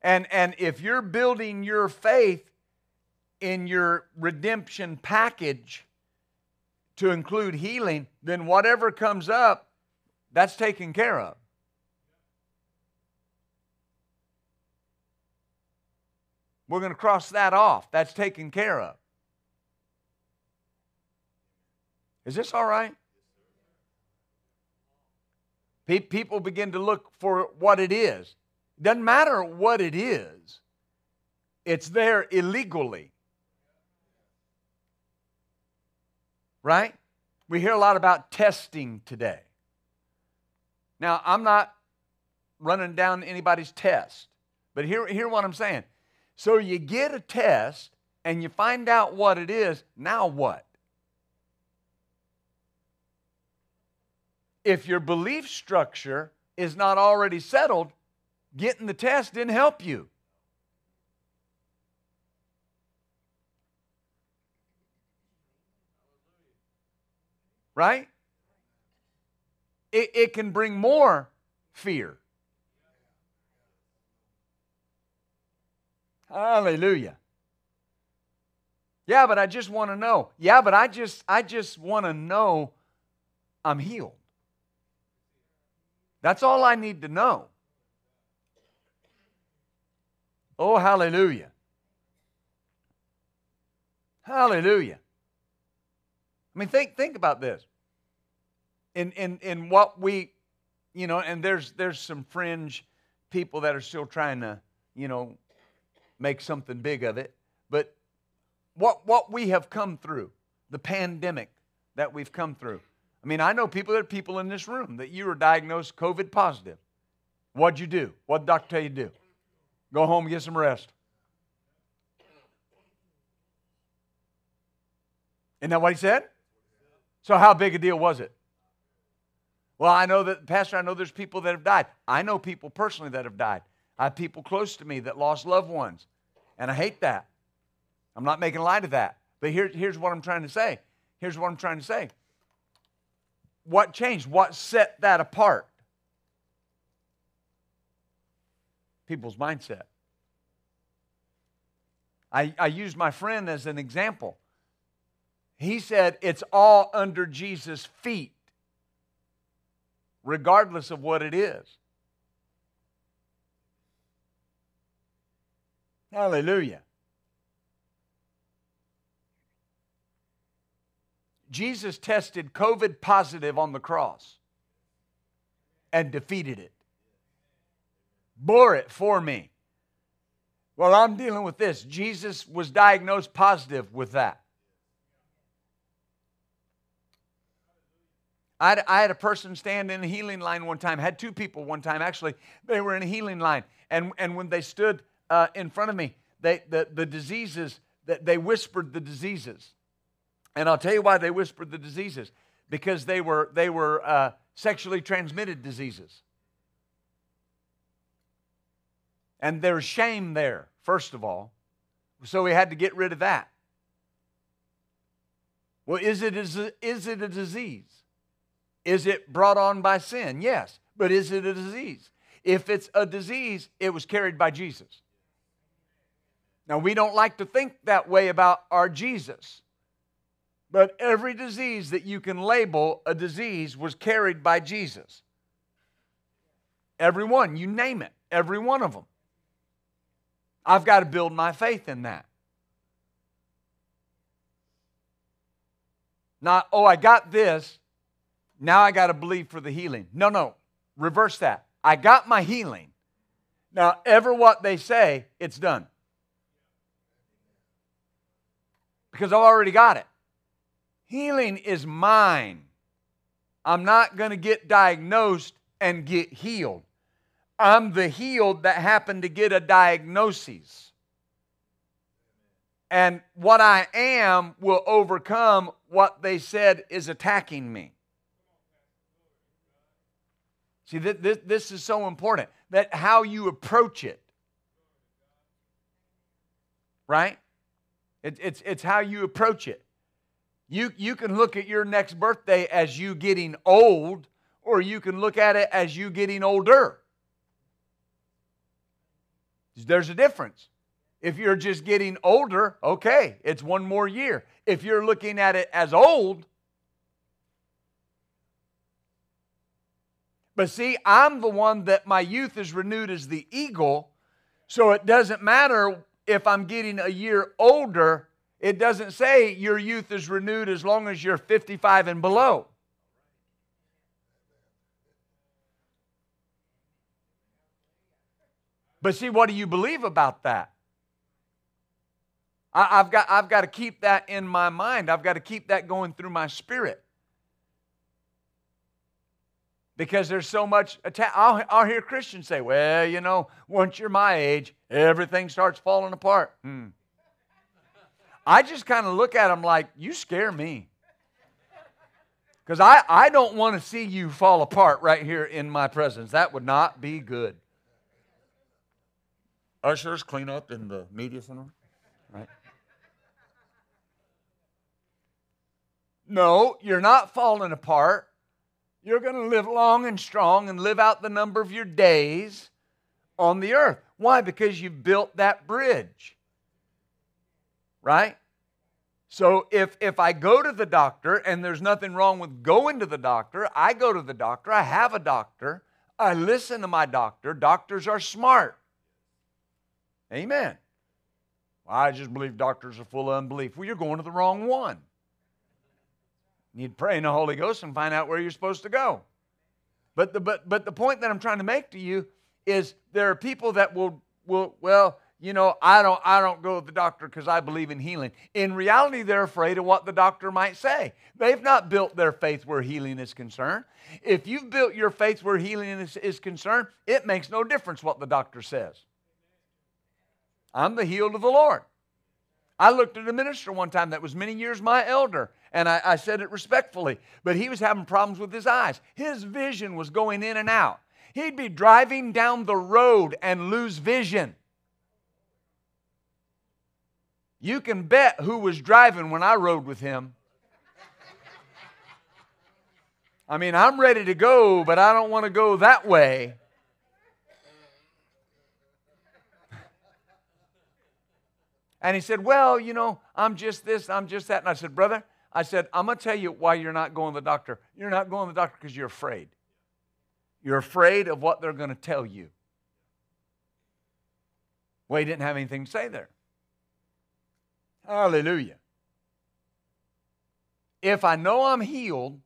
[0.00, 2.50] And, and if you're building your faith
[3.38, 5.84] in your redemption package
[6.96, 9.68] to include healing, then whatever comes up,
[10.32, 11.36] that's taken care of.
[16.66, 17.90] We're going to cross that off.
[17.90, 18.96] That's taken care of.
[22.24, 22.94] Is this all right?
[25.86, 28.36] People begin to look for what it is.
[28.80, 30.60] Doesn't matter what it is,
[31.64, 33.12] it's there illegally.
[36.62, 36.94] Right?
[37.48, 39.40] We hear a lot about testing today.
[41.00, 41.72] Now, I'm not
[42.60, 44.28] running down anybody's test,
[44.74, 45.84] but hear, hear what I'm saying.
[46.36, 47.90] So you get a test
[48.24, 50.64] and you find out what it is, now what?
[54.70, 57.92] If your belief structure is not already settled,
[58.56, 60.08] Getting the test didn't help you.
[67.74, 68.08] Right?
[69.92, 71.28] It, it can bring more
[71.72, 72.18] fear.
[76.28, 77.16] Hallelujah.
[79.06, 80.30] Yeah, but I just want to know.
[80.38, 82.70] Yeah, but I just I just want to know
[83.64, 84.12] I'm healed.
[86.22, 87.46] That's all I need to know.
[90.58, 91.50] Oh, hallelujah.
[94.22, 94.98] Hallelujah.
[96.54, 97.64] I mean, think, think about this.
[98.94, 100.32] In, in, in what we,
[100.92, 102.84] you know, and there's, there's some fringe
[103.30, 104.60] people that are still trying to,
[104.94, 105.38] you know,
[106.18, 107.34] make something big of it.
[107.70, 107.94] But
[108.74, 110.30] what, what we have come through,
[110.68, 111.50] the pandemic
[111.94, 112.80] that we've come through.
[113.22, 115.96] I mean, I know people, there are people in this room that you were diagnosed
[115.96, 116.78] COVID positive.
[117.52, 118.12] What'd you do?
[118.26, 119.10] what'd doctor tell you to do?
[119.92, 120.92] Go home and get some rest.
[125.60, 126.24] Isn't that what he said?
[127.22, 128.32] So, how big a deal was it?
[129.78, 131.86] Well, I know that, Pastor, I know there's people that have died.
[132.06, 133.62] I know people personally that have died.
[133.98, 136.06] I have people close to me that lost loved ones.
[136.58, 137.28] And I hate that.
[138.16, 139.18] I'm not making light of that.
[139.40, 140.80] But here, here's what I'm trying to say.
[141.18, 142.08] Here's what I'm trying to say.
[143.64, 144.26] What changed?
[144.26, 145.66] What set that apart?
[149.06, 149.82] People's mindset.
[152.32, 154.36] I, I used my friend as an example.
[155.56, 158.32] He said it's all under Jesus' feet,
[160.24, 161.66] regardless of what it is.
[166.12, 166.80] Hallelujah.
[171.50, 174.36] Jesus tested COVID positive on the cross
[175.92, 176.72] and defeated it,
[178.36, 179.50] bore it for me.
[180.76, 181.82] Well, I'm dealing with this.
[181.82, 184.40] Jesus was diagnosed positive with that.
[188.58, 191.32] I had, I had, a person stand in a healing line one time, had two
[191.32, 192.34] people one time actually.
[192.66, 193.64] They were in a healing line.
[193.90, 198.38] And, and when they stood uh, in front of me, they, the, the diseases, they
[198.38, 199.72] whispered the diseases.
[200.56, 202.32] And I'll tell you why they whispered the diseases
[202.68, 206.22] because they were, they were uh, sexually transmitted diseases.
[209.40, 211.52] And there's shame there, first of all.
[212.24, 213.48] So we had to get rid of that.
[215.86, 217.90] Well, is it, is it, is it a disease?
[218.84, 220.42] Is it brought on by sin?
[220.42, 220.78] Yes.
[220.96, 222.10] But is it a disease?
[222.44, 225.02] If it's a disease, it was carried by Jesus.
[226.68, 229.62] Now, we don't like to think that way about our Jesus.
[230.72, 235.22] But every disease that you can label a disease was carried by Jesus.
[236.98, 239.04] Every one, you name it, every one of them.
[240.64, 242.26] I've got to build my faith in that.
[246.40, 247.78] Not, oh, I got this,
[248.60, 250.06] now I got to believe for the healing.
[250.12, 250.54] No, no,
[250.96, 251.66] reverse that.
[251.82, 252.88] I got my healing.
[253.72, 255.86] Now, ever what they say, it's done.
[259.12, 260.06] Because I've already got it.
[261.10, 262.62] Healing is mine.
[263.64, 266.84] I'm not going to get diagnosed and get healed.
[267.58, 270.92] I'm the healed that happened to get a diagnosis.
[272.92, 277.90] And what I am will overcome what they said is attacking me.
[280.84, 284.20] See, this, this is so important that how you approach it,
[287.08, 287.36] right?
[288.22, 289.82] It, it's, it's how you approach it.
[290.72, 294.28] You, you can look at your next birthday as you getting old,
[294.62, 297.00] or you can look at it as you getting older.
[299.76, 300.68] There's a difference.
[301.20, 304.44] If you're just getting older, okay, it's one more year.
[304.64, 306.46] If you're looking at it as old,
[310.54, 314.10] but see, I'm the one that my youth is renewed as the eagle,
[314.68, 318.28] so it doesn't matter if I'm getting a year older
[318.60, 322.66] it doesn't say your youth is renewed as long as you're 55 and below.
[329.02, 330.72] But see, what do you believe about that?
[332.72, 335.10] I, have got, I've got to keep that in my mind.
[335.10, 337.02] I've got to keep that going through my spirit.
[339.96, 341.32] Because there's so much attack.
[341.34, 346.12] I'll, I'll hear Christians say, well, you know, once you're my age, everything starts falling
[346.12, 346.54] apart.
[346.62, 346.88] Hmm.
[348.46, 350.88] I just kind of look at them like, you scare me.
[352.64, 356.30] Because I, I don't want to see you fall apart right here in my presence.
[356.30, 357.56] That would not be good.
[359.82, 361.66] Ushers, clean up in the media center.
[362.32, 362.48] Right?
[366.28, 368.28] No, you're not falling apart.
[369.02, 372.70] You're going to live long and strong and live out the number of your days
[373.38, 373.98] on the earth.
[374.16, 374.42] Why?
[374.42, 376.36] Because you've built that bridge
[378.02, 378.36] right?
[379.28, 383.06] So if, if I go to the doctor and there's nothing wrong with going to
[383.06, 385.84] the doctor, I go to the doctor, I have a doctor,
[386.18, 387.54] I listen to my doctor.
[387.54, 388.76] Doctors are smart.
[390.32, 390.76] Amen.
[391.88, 393.76] I just believe doctors are full of unbelief.
[393.76, 394.98] Well, you're going to the wrong one.
[396.74, 398.88] You need to pray in the Holy Ghost and find out where you're supposed to
[398.88, 399.22] go.
[400.14, 402.26] But the, but, but the point that I'm trying to make to you
[402.66, 406.80] is there are people that will, will well, you know, I don't, I don't go
[406.80, 408.32] to the doctor because I believe in healing.
[408.52, 411.14] In reality, they're afraid of what the doctor might say.
[411.36, 413.84] They've not built their faith where healing is concerned.
[414.22, 418.20] If you've built your faith where healing is, is concerned, it makes no difference what
[418.20, 418.96] the doctor says.
[420.74, 421.82] I'm the healed of the Lord.
[422.78, 426.00] I looked at a minister one time that was many years my elder, and I,
[426.04, 429.00] I, said it respectfully, but he was having problems with his eyes.
[429.14, 431.00] His vision was going in and out.
[431.34, 434.54] He'd be driving down the road and lose vision.
[437.60, 440.34] You can bet who was driving when I rode with him.
[443.48, 446.54] I mean, I'm ready to go, but I don't want to go that way.
[452.00, 454.62] And he said, Well, you know, I'm just this, I'm just that.
[454.62, 457.34] And I said, Brother, I said, I'm going to tell you why you're not going
[457.34, 457.80] to the doctor.
[457.96, 459.48] You're not going to the doctor because you're afraid.
[460.62, 462.48] You're afraid of what they're going to tell you.
[465.08, 466.28] Well, he didn't have anything to say there.
[468.10, 468.74] Hallelujah.
[471.00, 472.40] If I know I'm healed,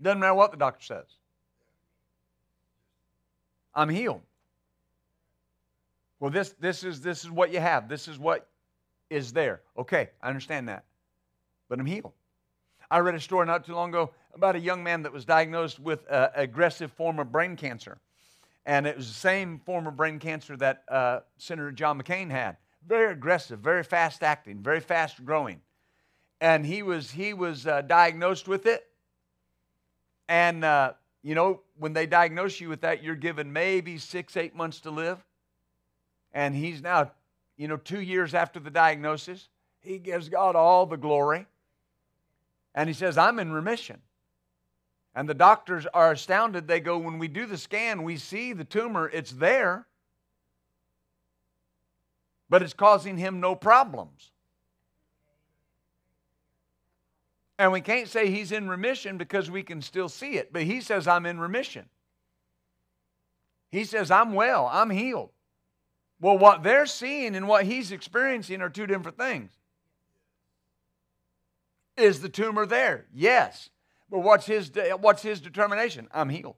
[0.00, 1.06] doesn't matter what the doctor says.
[3.74, 4.20] I'm healed.
[6.20, 7.88] Well, this, this, is, this is what you have.
[7.88, 8.46] This is what
[9.10, 9.62] is there.
[9.76, 10.84] Okay, I understand that.
[11.68, 12.12] But I'm healed.
[12.88, 15.80] I read a story not too long ago about a young man that was diagnosed
[15.80, 17.98] with an aggressive form of brain cancer.
[18.66, 22.56] And it was the same form of brain cancer that uh, Senator John McCain had
[22.86, 25.60] very aggressive, very fast acting, very fast growing.
[26.40, 28.86] And he was, he was uh, diagnosed with it.
[30.28, 34.54] And, uh, you know, when they diagnose you with that, you're given maybe six, eight
[34.54, 35.24] months to live.
[36.32, 37.12] And he's now,
[37.56, 39.48] you know, two years after the diagnosis.
[39.80, 41.46] He gives God all the glory.
[42.74, 44.00] And he says, I'm in remission.
[45.14, 46.66] And the doctors are astounded.
[46.66, 49.86] They go, when we do the scan, we see the tumor, it's there
[52.52, 54.30] but it's causing him no problems.
[57.58, 60.82] And we can't say he's in remission because we can still see it, but he
[60.82, 61.86] says, I'm in remission.
[63.70, 65.30] He says, I'm well, I'm healed.
[66.20, 69.50] Well, what they're seeing and what he's experiencing are two different things.
[71.96, 73.06] Is the tumor there?
[73.14, 73.70] Yes.
[74.10, 76.06] But what's his, what's his determination?
[76.12, 76.56] I'm healed.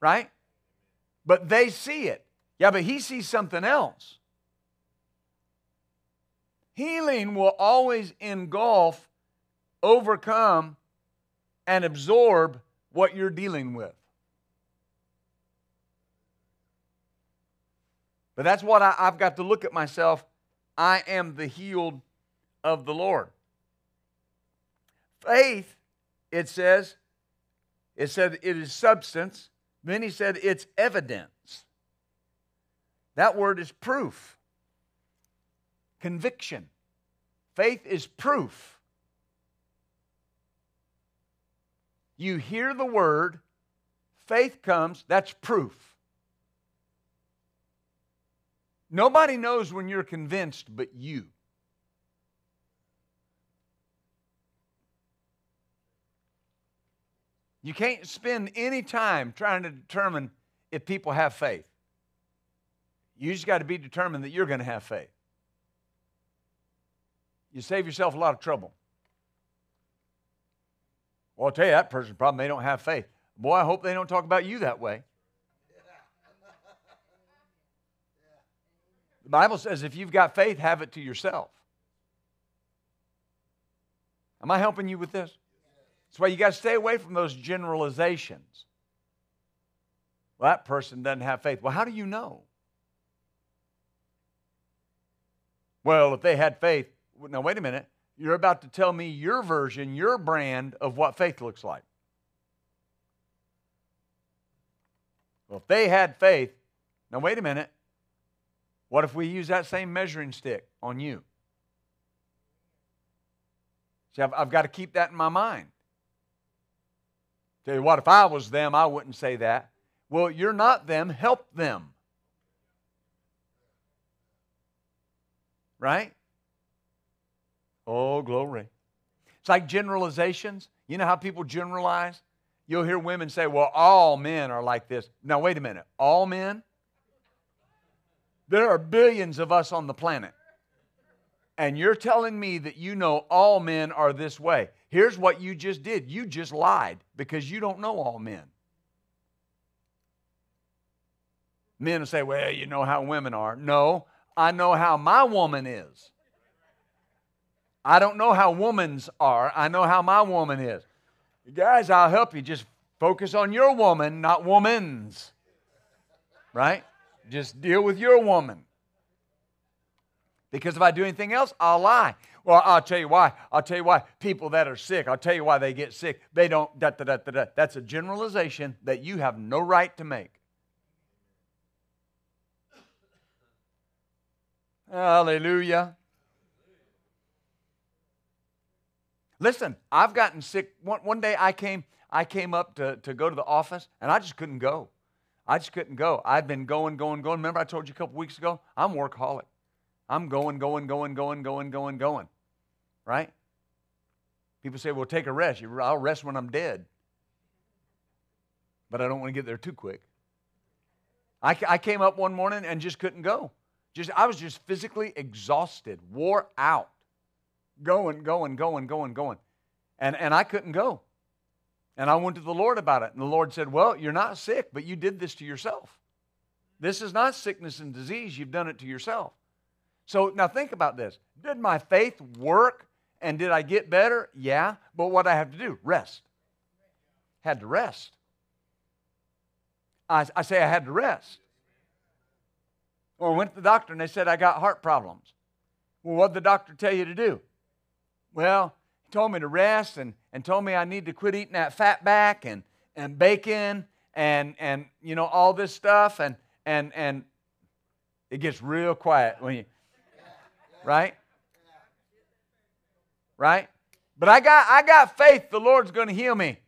[0.00, 0.28] Right?
[1.24, 2.21] But they see it.
[2.62, 4.18] Yeah, but he sees something else.
[6.74, 9.08] Healing will always engulf,
[9.82, 10.76] overcome,
[11.66, 12.60] and absorb
[12.92, 13.92] what you're dealing with.
[18.36, 20.24] But that's what I, have got to look at myself.
[20.78, 22.00] I am the healed
[22.62, 23.30] of the Lord.
[25.18, 25.74] Faith,
[26.30, 26.94] it says,
[27.96, 29.50] it said it is substance.
[29.82, 31.64] Then he said it's evidence.
[33.14, 34.36] That word is proof,
[36.00, 36.68] conviction.
[37.54, 38.78] Faith is proof.
[42.16, 43.40] You hear the word,
[44.26, 45.96] faith comes, that's proof.
[48.90, 51.26] Nobody knows when you're convinced but you.
[57.62, 60.30] You can't spend any time trying to determine
[60.70, 61.64] if people have faith.
[63.16, 65.08] You just got to be determined that you're going to have faith.
[67.52, 68.72] You save yourself a lot of trouble.
[71.36, 73.06] Well, I'll tell you, that person's problem, they don't have faith.
[73.36, 75.02] Boy, I hope they don't talk about you that way.
[79.24, 81.50] The Bible says if you've got faith, have it to yourself.
[84.42, 85.36] Am I helping you with this?
[86.10, 88.66] That's why you got to stay away from those generalizations.
[90.38, 91.62] Well, that person doesn't have faith.
[91.62, 92.42] Well, how do you know?
[95.84, 96.86] Well, if they had faith,
[97.28, 97.86] now wait a minute.
[98.16, 101.82] You're about to tell me your version, your brand of what faith looks like.
[105.48, 106.50] Well, if they had faith,
[107.10, 107.70] now wait a minute.
[108.88, 111.22] What if we use that same measuring stick on you?
[114.14, 115.68] See, I've, I've got to keep that in my mind.
[117.64, 119.70] Tell you what, if I was them, I wouldn't say that.
[120.10, 121.94] Well, you're not them, help them.
[125.82, 126.12] Right?
[127.88, 128.68] Oh, glory.
[129.40, 130.68] It's like generalizations.
[130.86, 132.22] You know how people generalize?
[132.68, 135.10] You'll hear women say, well, all men are like this.
[135.24, 135.84] Now, wait a minute.
[135.98, 136.62] All men?
[138.48, 140.32] There are billions of us on the planet.
[141.58, 144.68] And you're telling me that you know all men are this way.
[144.88, 148.42] Here's what you just did you just lied because you don't know all men.
[151.80, 153.56] Men will say, well, you know how women are.
[153.56, 154.06] No,
[154.36, 156.10] I know how my woman is.
[157.84, 159.52] I don't know how women's are.
[159.54, 160.82] I know how my woman is.
[161.52, 162.42] Guys, I'll help you.
[162.42, 162.64] Just
[163.00, 165.32] focus on your woman, not woman's.
[166.52, 166.84] Right?
[167.28, 168.64] Just deal with your woman.
[170.52, 172.14] Because if I do anything else, I'll lie.
[172.44, 173.32] Well, I'll tell you why.
[173.50, 174.02] I'll tell you why.
[174.20, 176.20] People that are sick, I'll tell you why they get sick.
[176.34, 177.44] They don't, da, da, da, da.
[177.56, 180.41] That's a generalization that you have no right to make.
[184.92, 185.96] Hallelujah.
[189.40, 190.74] Listen, I've gotten sick.
[190.82, 194.12] One, one day I came, I came up to, to go to the office and
[194.12, 194.90] I just couldn't go.
[195.48, 196.20] I just couldn't go.
[196.26, 197.38] I'd been going, going, going.
[197.38, 198.60] Remember I told you a couple weeks ago?
[198.76, 199.46] I'm workaholic.
[200.10, 202.28] I'm going, going, going, going, going, going, going.
[203.06, 203.30] Right?
[204.62, 205.62] People say, well, take a rest.
[205.80, 206.84] I'll rest when I'm dead.
[208.90, 210.02] But I don't want to get there too quick.
[211.42, 213.50] I, I came up one morning and just couldn't go.
[213.94, 216.88] Just I was just physically exhausted, wore out,
[217.82, 219.38] going, going, going, going, going.
[219.98, 221.00] And, and I couldn't go.
[221.96, 223.12] And I went to the Lord about it.
[223.12, 225.90] And the Lord said, Well, you're not sick, but you did this to yourself.
[226.80, 228.36] This is not sickness and disease.
[228.36, 229.32] You've done it to yourself.
[230.06, 231.18] So now think about this.
[231.44, 232.86] Did my faith work
[233.20, 234.30] and did I get better?
[234.34, 234.76] Yeah.
[234.96, 235.78] But what I have to do?
[235.84, 236.22] Rest.
[237.42, 238.16] Had to rest.
[240.08, 241.38] I, I say I had to rest.
[243.22, 245.32] Or went to the doctor and they said I got heart problems.
[246.02, 247.40] Well, what did the doctor tell you to do?
[248.34, 251.52] Well, he told me to rest and, and told me I need to quit eating
[251.52, 252.64] that fat back and,
[252.96, 256.34] and bacon and, and you know all this stuff and
[256.66, 257.22] and and
[258.28, 259.64] it gets real quiet when you
[260.82, 261.14] right?
[263.38, 263.68] Right?
[264.18, 266.58] But i got i got faith the lord's going to heal me.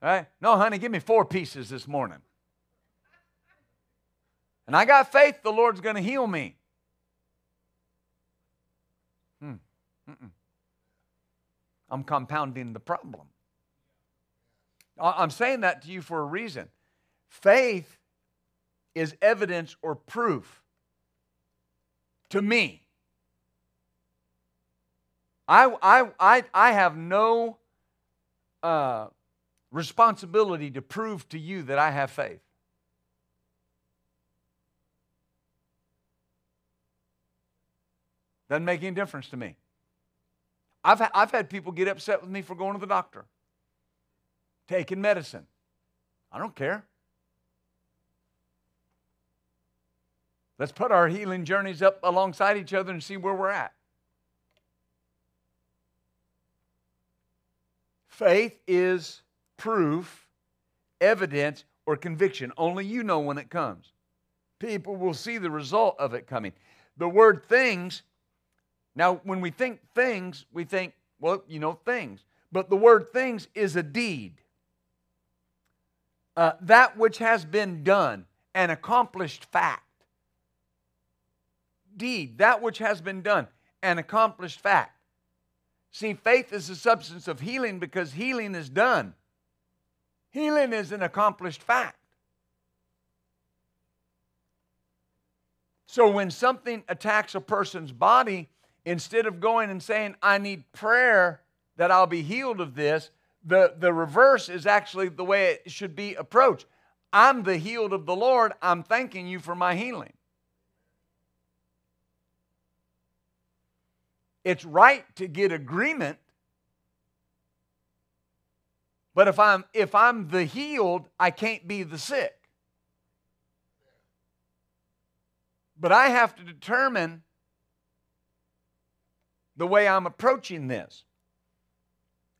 [0.00, 0.26] Right?
[0.40, 2.18] No honey give me four pieces this morning
[4.68, 6.54] and I got faith the Lord's going to heal me.
[9.40, 9.54] Hmm.
[11.90, 13.26] I'm compounding the problem.
[15.00, 16.68] I'm saying that to you for a reason.
[17.28, 17.98] Faith
[18.94, 20.62] is evidence or proof
[22.28, 22.82] to me.
[25.46, 27.56] I, I, I, I have no
[28.62, 29.06] uh,
[29.70, 32.40] responsibility to prove to you that I have faith.
[38.48, 39.56] Doesn't make any difference to me.
[40.84, 43.26] I've, ha- I've had people get upset with me for going to the doctor,
[44.68, 45.46] taking medicine.
[46.32, 46.84] I don't care.
[50.58, 53.72] Let's put our healing journeys up alongside each other and see where we're at.
[58.08, 59.22] Faith is
[59.56, 60.26] proof,
[61.00, 62.52] evidence, or conviction.
[62.56, 63.92] Only you know when it comes.
[64.58, 66.52] People will see the result of it coming.
[66.96, 68.02] The word things
[68.98, 72.24] now, when we think things, we think, well, you know, things.
[72.50, 74.40] But the word things is a deed.
[76.36, 78.24] Uh, that which has been done,
[78.56, 79.84] an accomplished fact.
[81.96, 83.46] Deed, that which has been done,
[83.84, 84.98] an accomplished fact.
[85.92, 89.14] See, faith is the substance of healing because healing is done.
[90.30, 91.98] Healing is an accomplished fact.
[95.86, 98.48] So when something attacks a person's body,
[98.88, 101.42] instead of going and saying, I need prayer
[101.76, 103.10] that I'll be healed of this,
[103.44, 106.64] the, the reverse is actually the way it should be approached.
[107.12, 108.52] I'm the healed of the Lord.
[108.62, 110.14] I'm thanking you for my healing.
[114.42, 116.18] It's right to get agreement.
[119.14, 122.34] But if I'm if I'm the healed, I can't be the sick.
[125.78, 127.22] But I have to determine
[129.58, 131.04] the way I'm approaching this.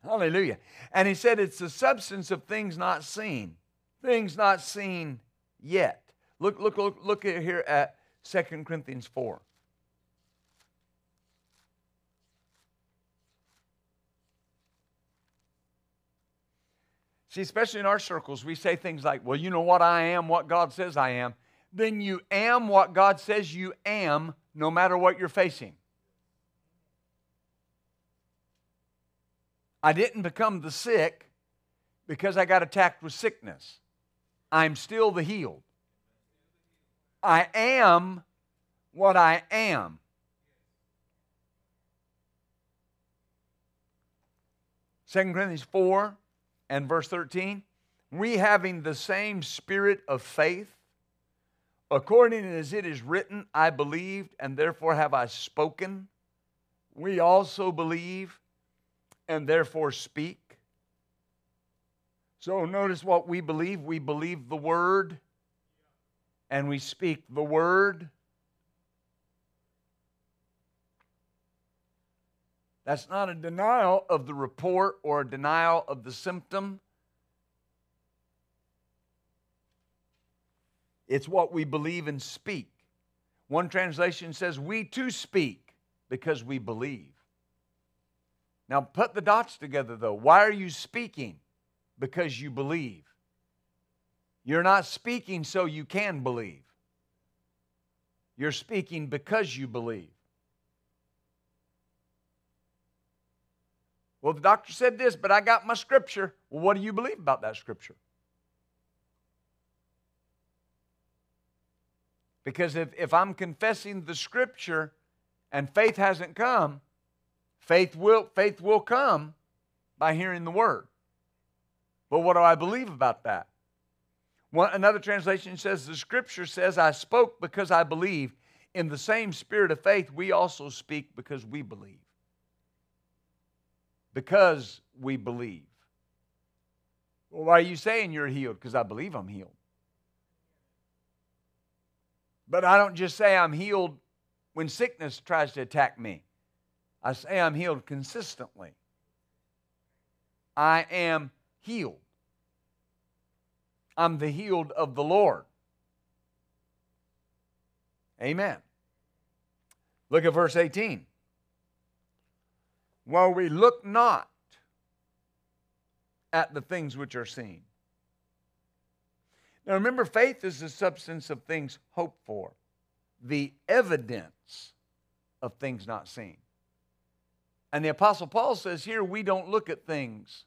[0.02, 0.56] Hallelujah.
[0.92, 3.56] And he said it's the substance of things not seen,
[4.02, 5.20] things not seen
[5.60, 6.02] yet.
[6.38, 9.42] Look, look, look, look here at 2 Corinthians 4.
[17.30, 20.28] See, especially in our circles, we say things like, well, you know what I am,
[20.28, 21.34] what God says I am.
[21.72, 25.74] Then you am what God says you am, no matter what you're facing.
[29.88, 31.30] I didn't become the sick
[32.06, 33.78] because I got attacked with sickness.
[34.52, 35.62] I'm still the healed.
[37.22, 38.22] I am
[38.92, 39.98] what I am.
[45.06, 46.14] Second Corinthians 4
[46.68, 47.62] and verse 13.
[48.12, 50.68] We having the same spirit of faith,
[51.90, 56.08] according as it is written, I believed, and therefore have I spoken.
[56.94, 58.38] We also believe,
[59.28, 60.38] and therefore speak.
[62.40, 63.82] So notice what we believe.
[63.82, 65.18] We believe the word,
[66.50, 68.08] and we speak the word.
[72.84, 76.80] That's not a denial of the report or a denial of the symptom.
[81.06, 82.70] It's what we believe and speak.
[83.48, 85.74] One translation says, We too speak
[86.08, 87.17] because we believe.
[88.68, 90.14] Now, put the dots together, though.
[90.14, 91.38] Why are you speaking?
[91.98, 93.04] Because you believe.
[94.44, 96.62] You're not speaking so you can believe.
[98.36, 100.10] You're speaking because you believe.
[104.20, 106.34] Well, the doctor said this, but I got my scripture.
[106.50, 107.94] Well, what do you believe about that scripture?
[112.44, 114.92] Because if, if I'm confessing the scripture
[115.52, 116.80] and faith hasn't come,
[117.68, 119.34] faith will, faith will come
[119.98, 120.88] by hearing the word.
[122.10, 123.46] But what do I believe about that?
[124.50, 128.34] One, another translation says, The scripture says, I spoke because I believe.
[128.74, 132.00] In the same spirit of faith, we also speak because we believe.
[134.14, 135.64] Because we believe.
[137.30, 138.56] Well, why are you saying you're healed?
[138.56, 139.52] Because I believe I'm healed.
[142.48, 143.96] But I don't just say I'm healed
[144.54, 146.22] when sickness tries to attack me.
[147.02, 148.72] I say I'm healed consistently.
[150.56, 151.30] I am
[151.60, 152.00] healed.
[153.96, 155.44] I'm the healed of the Lord.
[158.20, 158.56] Amen.
[160.10, 161.06] Look at verse 18.
[163.04, 164.28] While we look not
[166.32, 167.62] at the things which are seen,
[169.66, 172.52] now remember, faith is the substance of things hoped for,
[173.22, 174.72] the evidence
[175.42, 176.38] of things not seen.
[177.72, 180.44] And the Apostle Paul says here, we don't look at things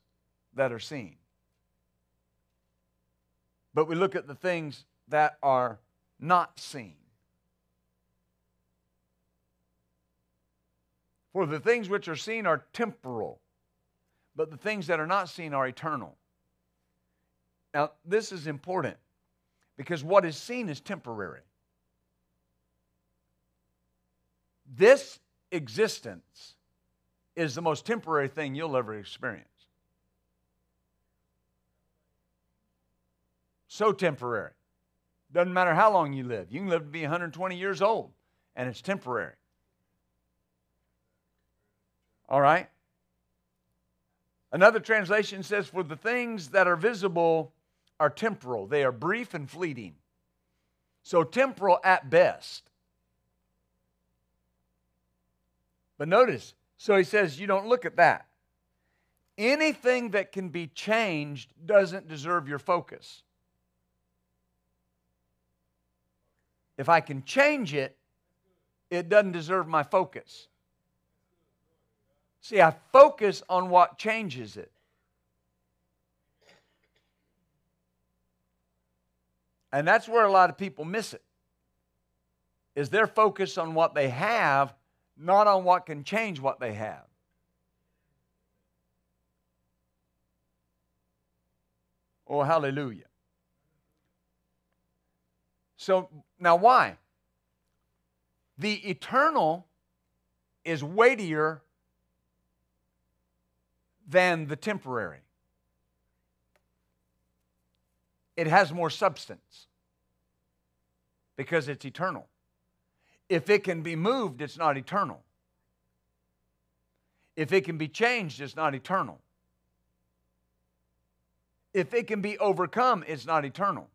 [0.55, 1.17] that are seen,
[3.73, 5.79] but we look at the things that are
[6.19, 6.95] not seen.
[11.33, 13.39] For the things which are seen are temporal,
[14.35, 16.17] but the things that are not seen are eternal.
[17.73, 18.97] Now, this is important
[19.77, 21.41] because what is seen is temporary.
[24.75, 25.19] This
[25.51, 26.55] existence
[27.35, 29.47] is the most temporary thing you'll ever experience.
[33.67, 34.51] So temporary.
[35.31, 36.47] Doesn't matter how long you live.
[36.51, 38.11] You can live to be 120 years old,
[38.55, 39.35] and it's temporary.
[42.27, 42.67] All right?
[44.51, 47.53] Another translation says, For the things that are visible
[47.99, 49.95] are temporal, they are brief and fleeting.
[51.03, 52.63] So, temporal at best.
[55.97, 58.25] But notice, so he says, you don't look at that.
[59.37, 63.21] Anything that can be changed doesn't deserve your focus.
[66.79, 67.95] If I can change it,
[68.89, 70.47] it doesn't deserve my focus.
[72.41, 74.71] See, I focus on what changes it.
[79.71, 81.21] And that's where a lot of people miss it.
[82.73, 84.73] Is their focus on what they have,
[85.21, 87.05] not on what can change what they have.
[92.27, 93.05] Oh, hallelujah.
[95.77, 96.09] So
[96.39, 96.97] now why?
[98.57, 99.67] The eternal
[100.63, 101.61] is weightier
[104.07, 105.21] than the temporary
[108.41, 109.67] it has more substance
[111.35, 112.27] because it's eternal.
[113.31, 115.23] If it can be moved, it's not eternal.
[117.37, 119.21] If it can be changed, it's not eternal.
[121.73, 123.87] If it can be overcome, it's not eternal.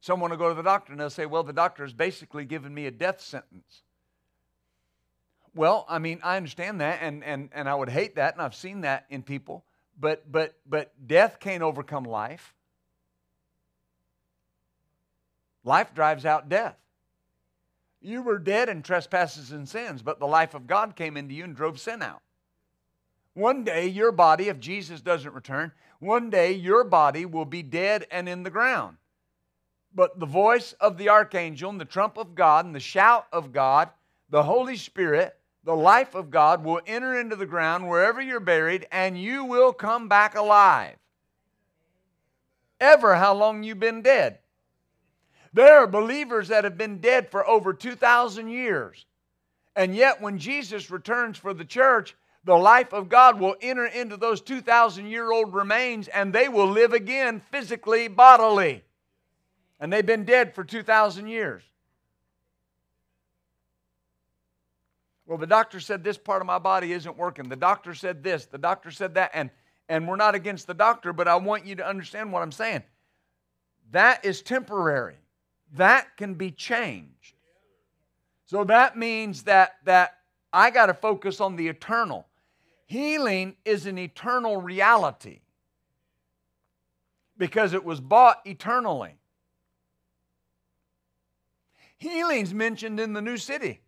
[0.00, 2.72] Someone will go to the doctor and they'll say, Well, the doctor has basically given
[2.72, 3.82] me a death sentence.
[5.54, 8.54] Well, I mean, I understand that, and, and, and I would hate that, and I've
[8.54, 9.66] seen that in people.
[9.98, 12.54] But but but death can't overcome life.
[15.64, 16.76] Life drives out death.
[18.00, 21.44] You were dead in trespasses and sins, but the life of God came into you
[21.44, 22.20] and drove sin out.
[23.32, 28.06] One day, your body, if Jesus doesn't return, one day your body will be dead
[28.10, 28.98] and in the ground.
[29.94, 33.52] But the voice of the archangel and the trump of God and the shout of
[33.52, 33.88] God,
[34.28, 38.86] the Holy Spirit, the life of God will enter into the ground wherever you're buried,
[38.92, 40.96] and you will come back alive.
[42.80, 44.38] Ever how long you've been dead.
[45.54, 49.06] There are believers that have been dead for over 2,000 years.
[49.76, 54.16] And yet, when Jesus returns for the church, the life of God will enter into
[54.16, 58.84] those 2,000 year old remains and they will live again physically, bodily.
[59.80, 61.62] And they've been dead for 2,000 years.
[65.26, 67.48] Well, the doctor said this part of my body isn't working.
[67.48, 68.46] The doctor said this.
[68.46, 69.30] The doctor said that.
[69.34, 69.50] And,
[69.88, 72.82] and we're not against the doctor, but I want you to understand what I'm saying.
[73.90, 75.16] That is temporary
[75.74, 77.34] that can be changed.
[78.46, 80.18] So that means that, that
[80.52, 82.26] I got to focus on the eternal.
[82.86, 85.40] Healing is an eternal reality
[87.36, 89.16] because it was bought eternally.
[91.96, 93.80] Healing's mentioned in the new city,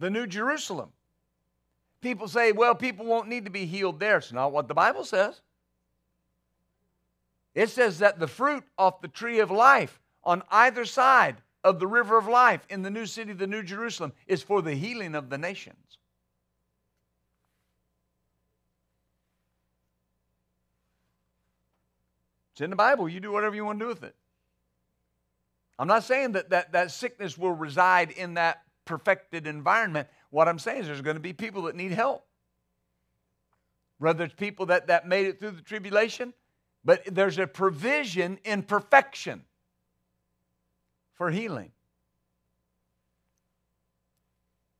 [0.00, 0.90] the new Jerusalem.
[2.00, 4.16] People say, well, people won't need to be healed there.
[4.16, 5.40] It's not what the Bible says.
[7.54, 11.86] It says that the fruit off the tree of life on either side of the
[11.86, 15.28] river of life in the new city, the new Jerusalem, is for the healing of
[15.28, 15.76] the nations.
[22.52, 23.08] It's in the Bible.
[23.08, 24.14] You do whatever you want to do with it.
[25.78, 30.08] I'm not saying that that, that sickness will reside in that perfected environment.
[30.30, 32.26] What I'm saying is there's going to be people that need help.
[33.98, 36.34] Whether it's people that, that made it through the tribulation
[36.84, 39.44] but there's a provision in perfection
[41.14, 41.72] for healing.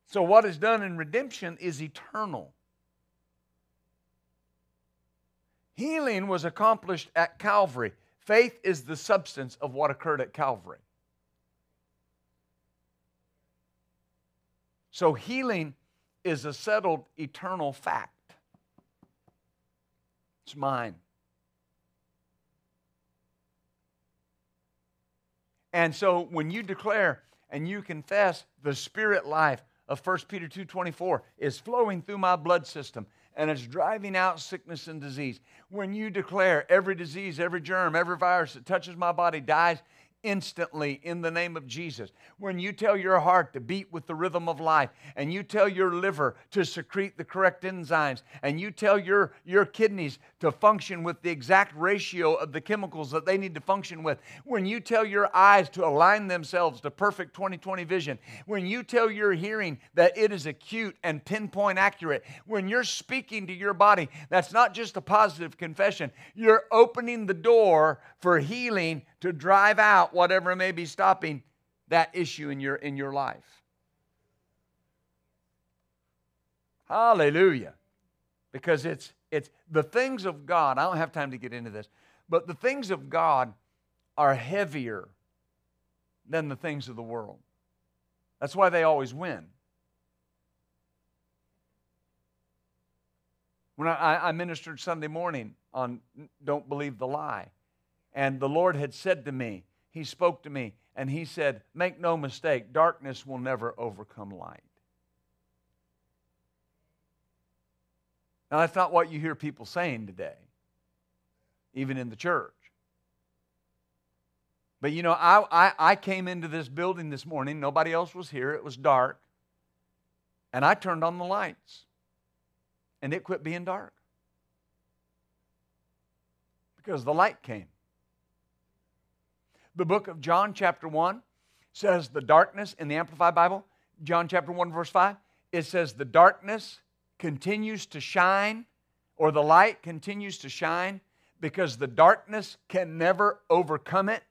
[0.06, 2.52] So, what is done in redemption is eternal.
[5.74, 7.92] Healing was accomplished at Calvary.
[8.18, 10.78] Faith is the substance of what occurred at Calvary.
[14.91, 15.74] So, healing
[16.24, 18.34] is a settled eternal fact.
[20.47, 20.97] It's mine.
[25.72, 31.22] And so when you declare and you confess the spirit life of 1 Peter 2:24
[31.38, 35.41] is flowing through my blood system and it's driving out sickness and disease.
[35.68, 39.82] When you declare every disease, every germ, every virus that touches my body dies
[40.22, 42.10] instantly in the name of Jesus.
[42.38, 45.68] When you tell your heart to beat with the rhythm of life, and you tell
[45.68, 51.02] your liver to secrete the correct enzymes, and you tell your, your kidneys to function
[51.02, 54.80] with the exact ratio of the chemicals that they need to function with, when you
[54.80, 59.78] tell your eyes to align themselves to perfect 2020 vision, when you tell your hearing
[59.94, 64.74] that it is acute and pinpoint accurate, when you're speaking to your body, that's not
[64.74, 70.72] just a positive confession, you're opening the door for healing to drive out whatever may
[70.72, 71.42] be stopping
[71.88, 73.62] that issue in your, in your life.
[76.88, 77.74] Hallelujah.
[78.52, 81.88] Because it's, it's the things of God, I don't have time to get into this,
[82.28, 83.52] but the things of God
[84.16, 85.08] are heavier
[86.28, 87.38] than the things of the world.
[88.40, 89.46] That's why they always win.
[93.76, 96.00] When I, I ministered Sunday morning on
[96.44, 97.48] Don't Believe the Lie,
[98.12, 102.00] and the Lord had said to me, He spoke to me, and He said, Make
[102.00, 104.62] no mistake, darkness will never overcome light.
[108.50, 110.34] Now, that's not what you hear people saying today,
[111.72, 112.52] even in the church.
[114.80, 118.30] But you know, I, I, I, came into this building this morning, nobody else was
[118.30, 119.20] here, it was dark,
[120.52, 121.84] and I turned on the lights,
[123.02, 123.92] and it quit being dark
[126.76, 127.66] because the light came.
[129.80, 131.22] The book of John, chapter 1,
[131.72, 133.64] says the darkness in the Amplified Bible,
[134.04, 135.16] John chapter 1, verse 5,
[135.52, 136.80] it says the darkness
[137.18, 138.66] continues to shine,
[139.16, 141.00] or the light continues to shine,
[141.40, 144.22] because the darkness can never overcome it,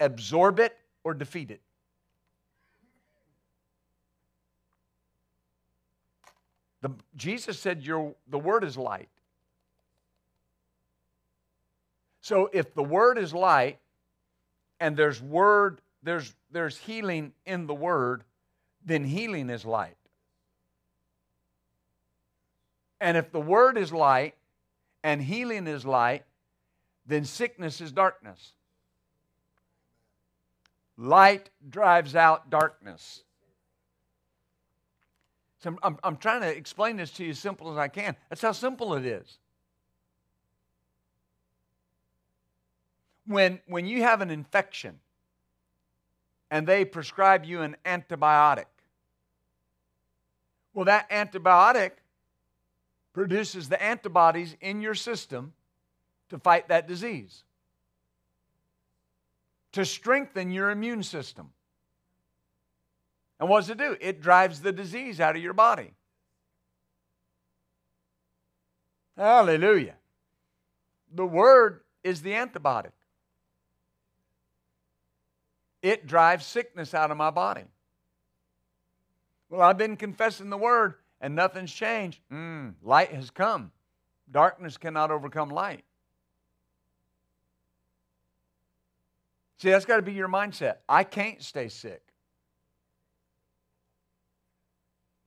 [0.00, 1.62] absorb it, or defeat it.
[6.82, 9.08] The, Jesus said, Your, The Word is light.
[12.20, 13.78] So if the Word is light,
[14.80, 18.24] and there's word, there's, there's healing in the word,
[18.84, 19.96] then healing is light.
[23.00, 24.34] And if the word is light
[25.04, 26.24] and healing is light,
[27.06, 28.52] then sickness is darkness.
[30.96, 33.22] Light drives out darkness.
[35.60, 38.16] So I'm, I'm, trying to explain this to you as simple as I can.
[38.28, 39.39] That's how simple it is.
[43.30, 44.98] When, when you have an infection
[46.50, 48.64] and they prescribe you an antibiotic,
[50.74, 51.92] well, that antibiotic
[53.12, 55.52] produces the antibodies in your system
[56.30, 57.44] to fight that disease,
[59.74, 61.50] to strengthen your immune system.
[63.38, 63.96] And what does it do?
[64.00, 65.92] It drives the disease out of your body.
[69.16, 69.94] Hallelujah.
[71.14, 72.90] The word is the antibiotic.
[75.82, 77.64] It drives sickness out of my body.
[79.48, 82.20] Well, I've been confessing the word and nothing's changed.
[82.32, 83.72] Mm, light has come.
[84.30, 85.84] Darkness cannot overcome light.
[89.58, 90.76] See, that's got to be your mindset.
[90.88, 92.02] I can't stay sick.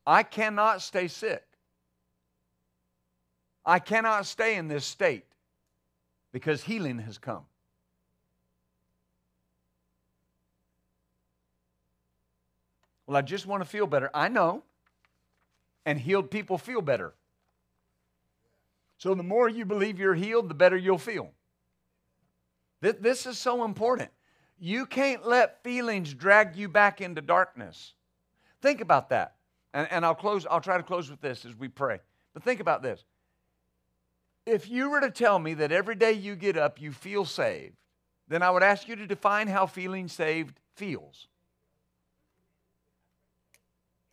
[0.08, 1.44] I cannot stay sick.
[3.66, 5.26] I cannot stay in this state
[6.32, 7.44] because healing has come.
[13.06, 14.10] Well, I just want to feel better.
[14.14, 14.64] I know.
[15.86, 17.14] And healed people feel better.
[18.98, 21.32] So the more you believe you're healed, the better you'll feel.
[22.80, 24.10] This is so important.
[24.60, 27.94] You can't let feelings drag you back into darkness.
[28.62, 29.36] Think about that.
[29.74, 32.00] And, and I'll close, I'll try to close with this as we pray.
[32.34, 33.04] But think about this.
[34.46, 37.76] If you were to tell me that every day you get up you feel saved,
[38.28, 41.28] then I would ask you to define how feeling saved feels.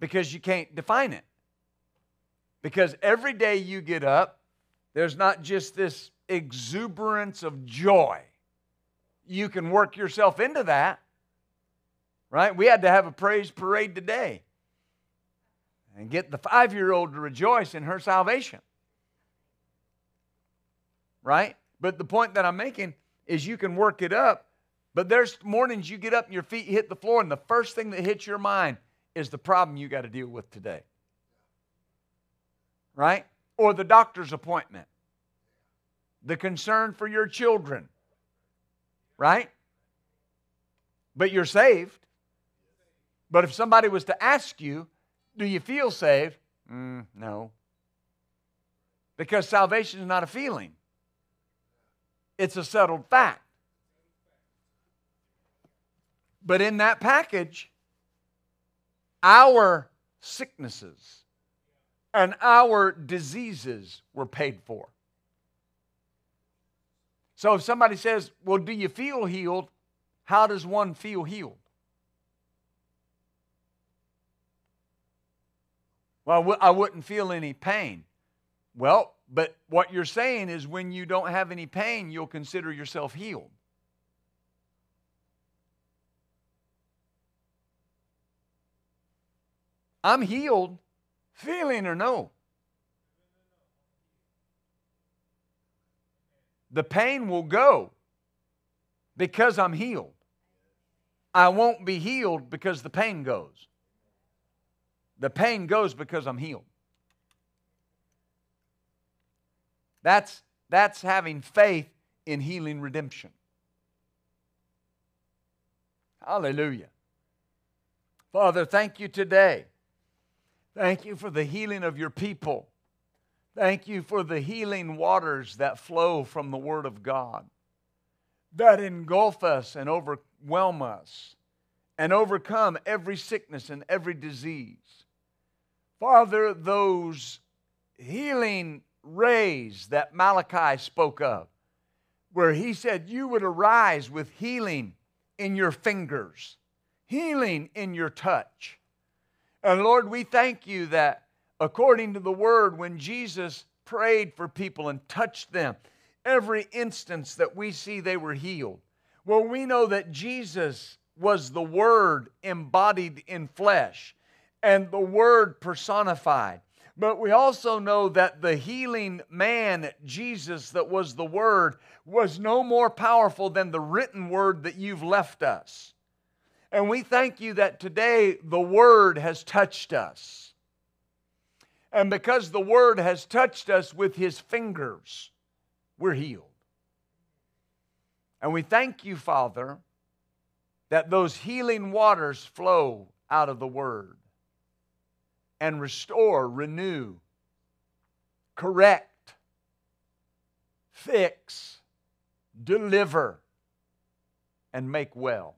[0.01, 1.24] Because you can't define it.
[2.62, 4.40] Because every day you get up,
[4.94, 8.20] there's not just this exuberance of joy.
[9.26, 11.01] You can work yourself into that,
[12.30, 12.55] right?
[12.55, 14.42] We had to have a praise parade today
[15.96, 18.61] and get the five year old to rejoice in her salvation.
[21.22, 21.57] Right?
[21.80, 22.94] But the point that I'm making
[23.26, 24.46] is you can work it up,
[24.94, 27.74] but there's mornings you get up and your feet hit the floor, and the first
[27.74, 28.78] thing that hits your mind
[29.14, 30.82] is the problem you got to deal with today.
[32.94, 33.26] Right?
[33.56, 34.86] Or the doctor's appointment,
[36.24, 37.88] the concern for your children.
[39.18, 39.50] Right?
[41.16, 41.98] But you're saved.
[43.30, 44.86] But if somebody was to ask you,
[45.36, 46.36] do you feel saved?
[46.72, 47.50] Mm, no.
[49.16, 50.72] Because salvation is not a feeling,
[52.38, 53.42] it's a settled fact.
[56.44, 57.70] But in that package,
[59.23, 59.89] our
[60.21, 61.25] sicknesses
[62.12, 64.89] and our diseases were paid for.
[67.37, 69.68] So if somebody says, Well, do you feel healed?
[70.25, 71.57] How does one feel healed?
[76.25, 78.05] Well, I wouldn't feel any pain.
[78.77, 83.14] Well, but what you're saying is when you don't have any pain, you'll consider yourself
[83.14, 83.51] healed.
[90.03, 90.78] I'm healed,
[91.32, 92.30] feeling or no.
[96.70, 97.91] The pain will go
[99.16, 100.12] because I'm healed.
[101.34, 103.68] I won't be healed because the pain goes.
[105.18, 106.64] The pain goes because I'm healed.
[110.03, 111.88] That's, that's having faith
[112.25, 113.30] in healing redemption.
[116.25, 116.88] Hallelujah.
[118.33, 119.66] Father, thank you today.
[120.80, 122.66] Thank you for the healing of your people.
[123.54, 127.44] Thank you for the healing waters that flow from the Word of God,
[128.57, 131.36] that engulf us and overwhelm us
[131.98, 135.04] and overcome every sickness and every disease.
[135.98, 137.40] Father, those
[137.98, 141.48] healing rays that Malachi spoke of,
[142.32, 144.94] where he said you would arise with healing
[145.36, 146.57] in your fingers,
[147.04, 148.79] healing in your touch.
[149.62, 151.24] And Lord, we thank you that
[151.58, 155.76] according to the word, when Jesus prayed for people and touched them,
[156.24, 158.80] every instance that we see they were healed.
[159.24, 164.16] Well, we know that Jesus was the Word embodied in flesh
[164.62, 166.61] and the Word personified.
[166.96, 172.62] But we also know that the healing man, Jesus, that was the Word, was no
[172.62, 175.95] more powerful than the written Word that you've left us.
[176.72, 180.53] And we thank you that today the Word has touched us.
[181.92, 185.30] And because the Word has touched us with His fingers,
[185.99, 186.45] we're healed.
[188.41, 189.79] And we thank you, Father,
[190.88, 194.17] that those healing waters flow out of the Word
[195.61, 197.17] and restore, renew,
[198.55, 199.34] correct,
[200.92, 201.80] fix,
[202.63, 203.41] deliver,
[204.72, 205.57] and make well.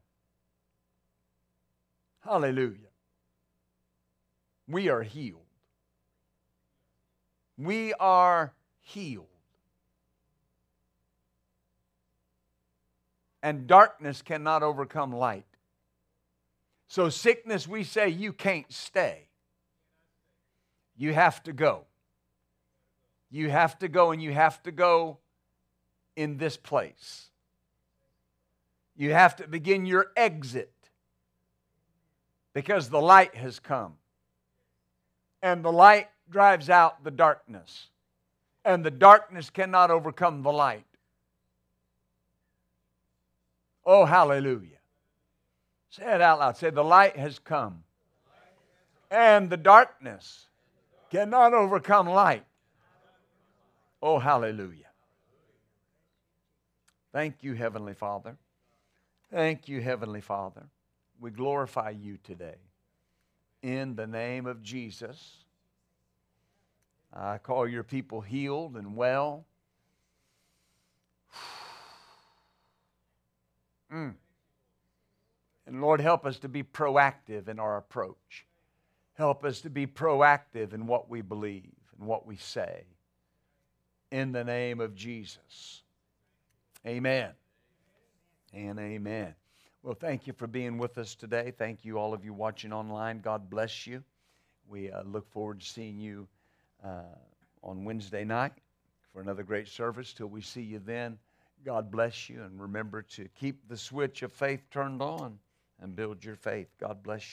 [2.25, 2.79] Hallelujah.
[4.69, 5.41] We are healed.
[7.59, 9.27] We are healed.
[13.43, 15.47] And darkness cannot overcome light.
[16.87, 19.29] So, sickness, we say, you can't stay.
[20.97, 21.87] You have to go.
[23.31, 25.19] You have to go, and you have to go
[26.15, 27.31] in this place.
[28.95, 30.82] You have to begin your exit
[32.55, 33.95] because the light has come.
[35.43, 37.89] And the light drives out the darkness.
[38.65, 40.87] And the darkness cannot overcome the light.
[43.85, 44.79] Oh, hallelujah.
[45.91, 46.57] Say it out loud.
[46.57, 47.83] Say, the light has come.
[49.11, 50.47] And the darkness
[51.11, 52.45] cannot overcome light.
[54.01, 54.87] Oh, hallelujah.
[57.13, 58.37] Thank you, Heavenly Father.
[59.31, 60.63] Thank you, Heavenly Father.
[61.23, 62.57] We glorify you today.
[63.63, 65.45] In the name of Jesus,
[67.15, 69.47] I call your people healed and well.
[73.93, 74.15] Mm.
[75.67, 78.47] And Lord, help us to be proactive in our approach.
[79.13, 82.85] Help us to be proactive in what we believe and what we say.
[84.11, 85.83] In the name of Jesus.
[86.87, 87.33] Amen.
[88.55, 89.35] And amen.
[89.85, 91.53] Well, thank you for being with us today.
[91.59, 93.19] Thank you, all of you watching online.
[93.19, 94.05] God bless you.
[94.69, 96.29] We uh, look forward to seeing you
[96.85, 97.17] uh,
[97.65, 98.53] on Wednesday night
[99.13, 100.13] for another great service.
[100.13, 101.19] Till we see you then,
[101.65, 102.43] God bless you.
[102.45, 105.41] And remember to keep the switch of faith turned on
[105.81, 106.69] and build your faith.
[106.79, 107.31] God bless you.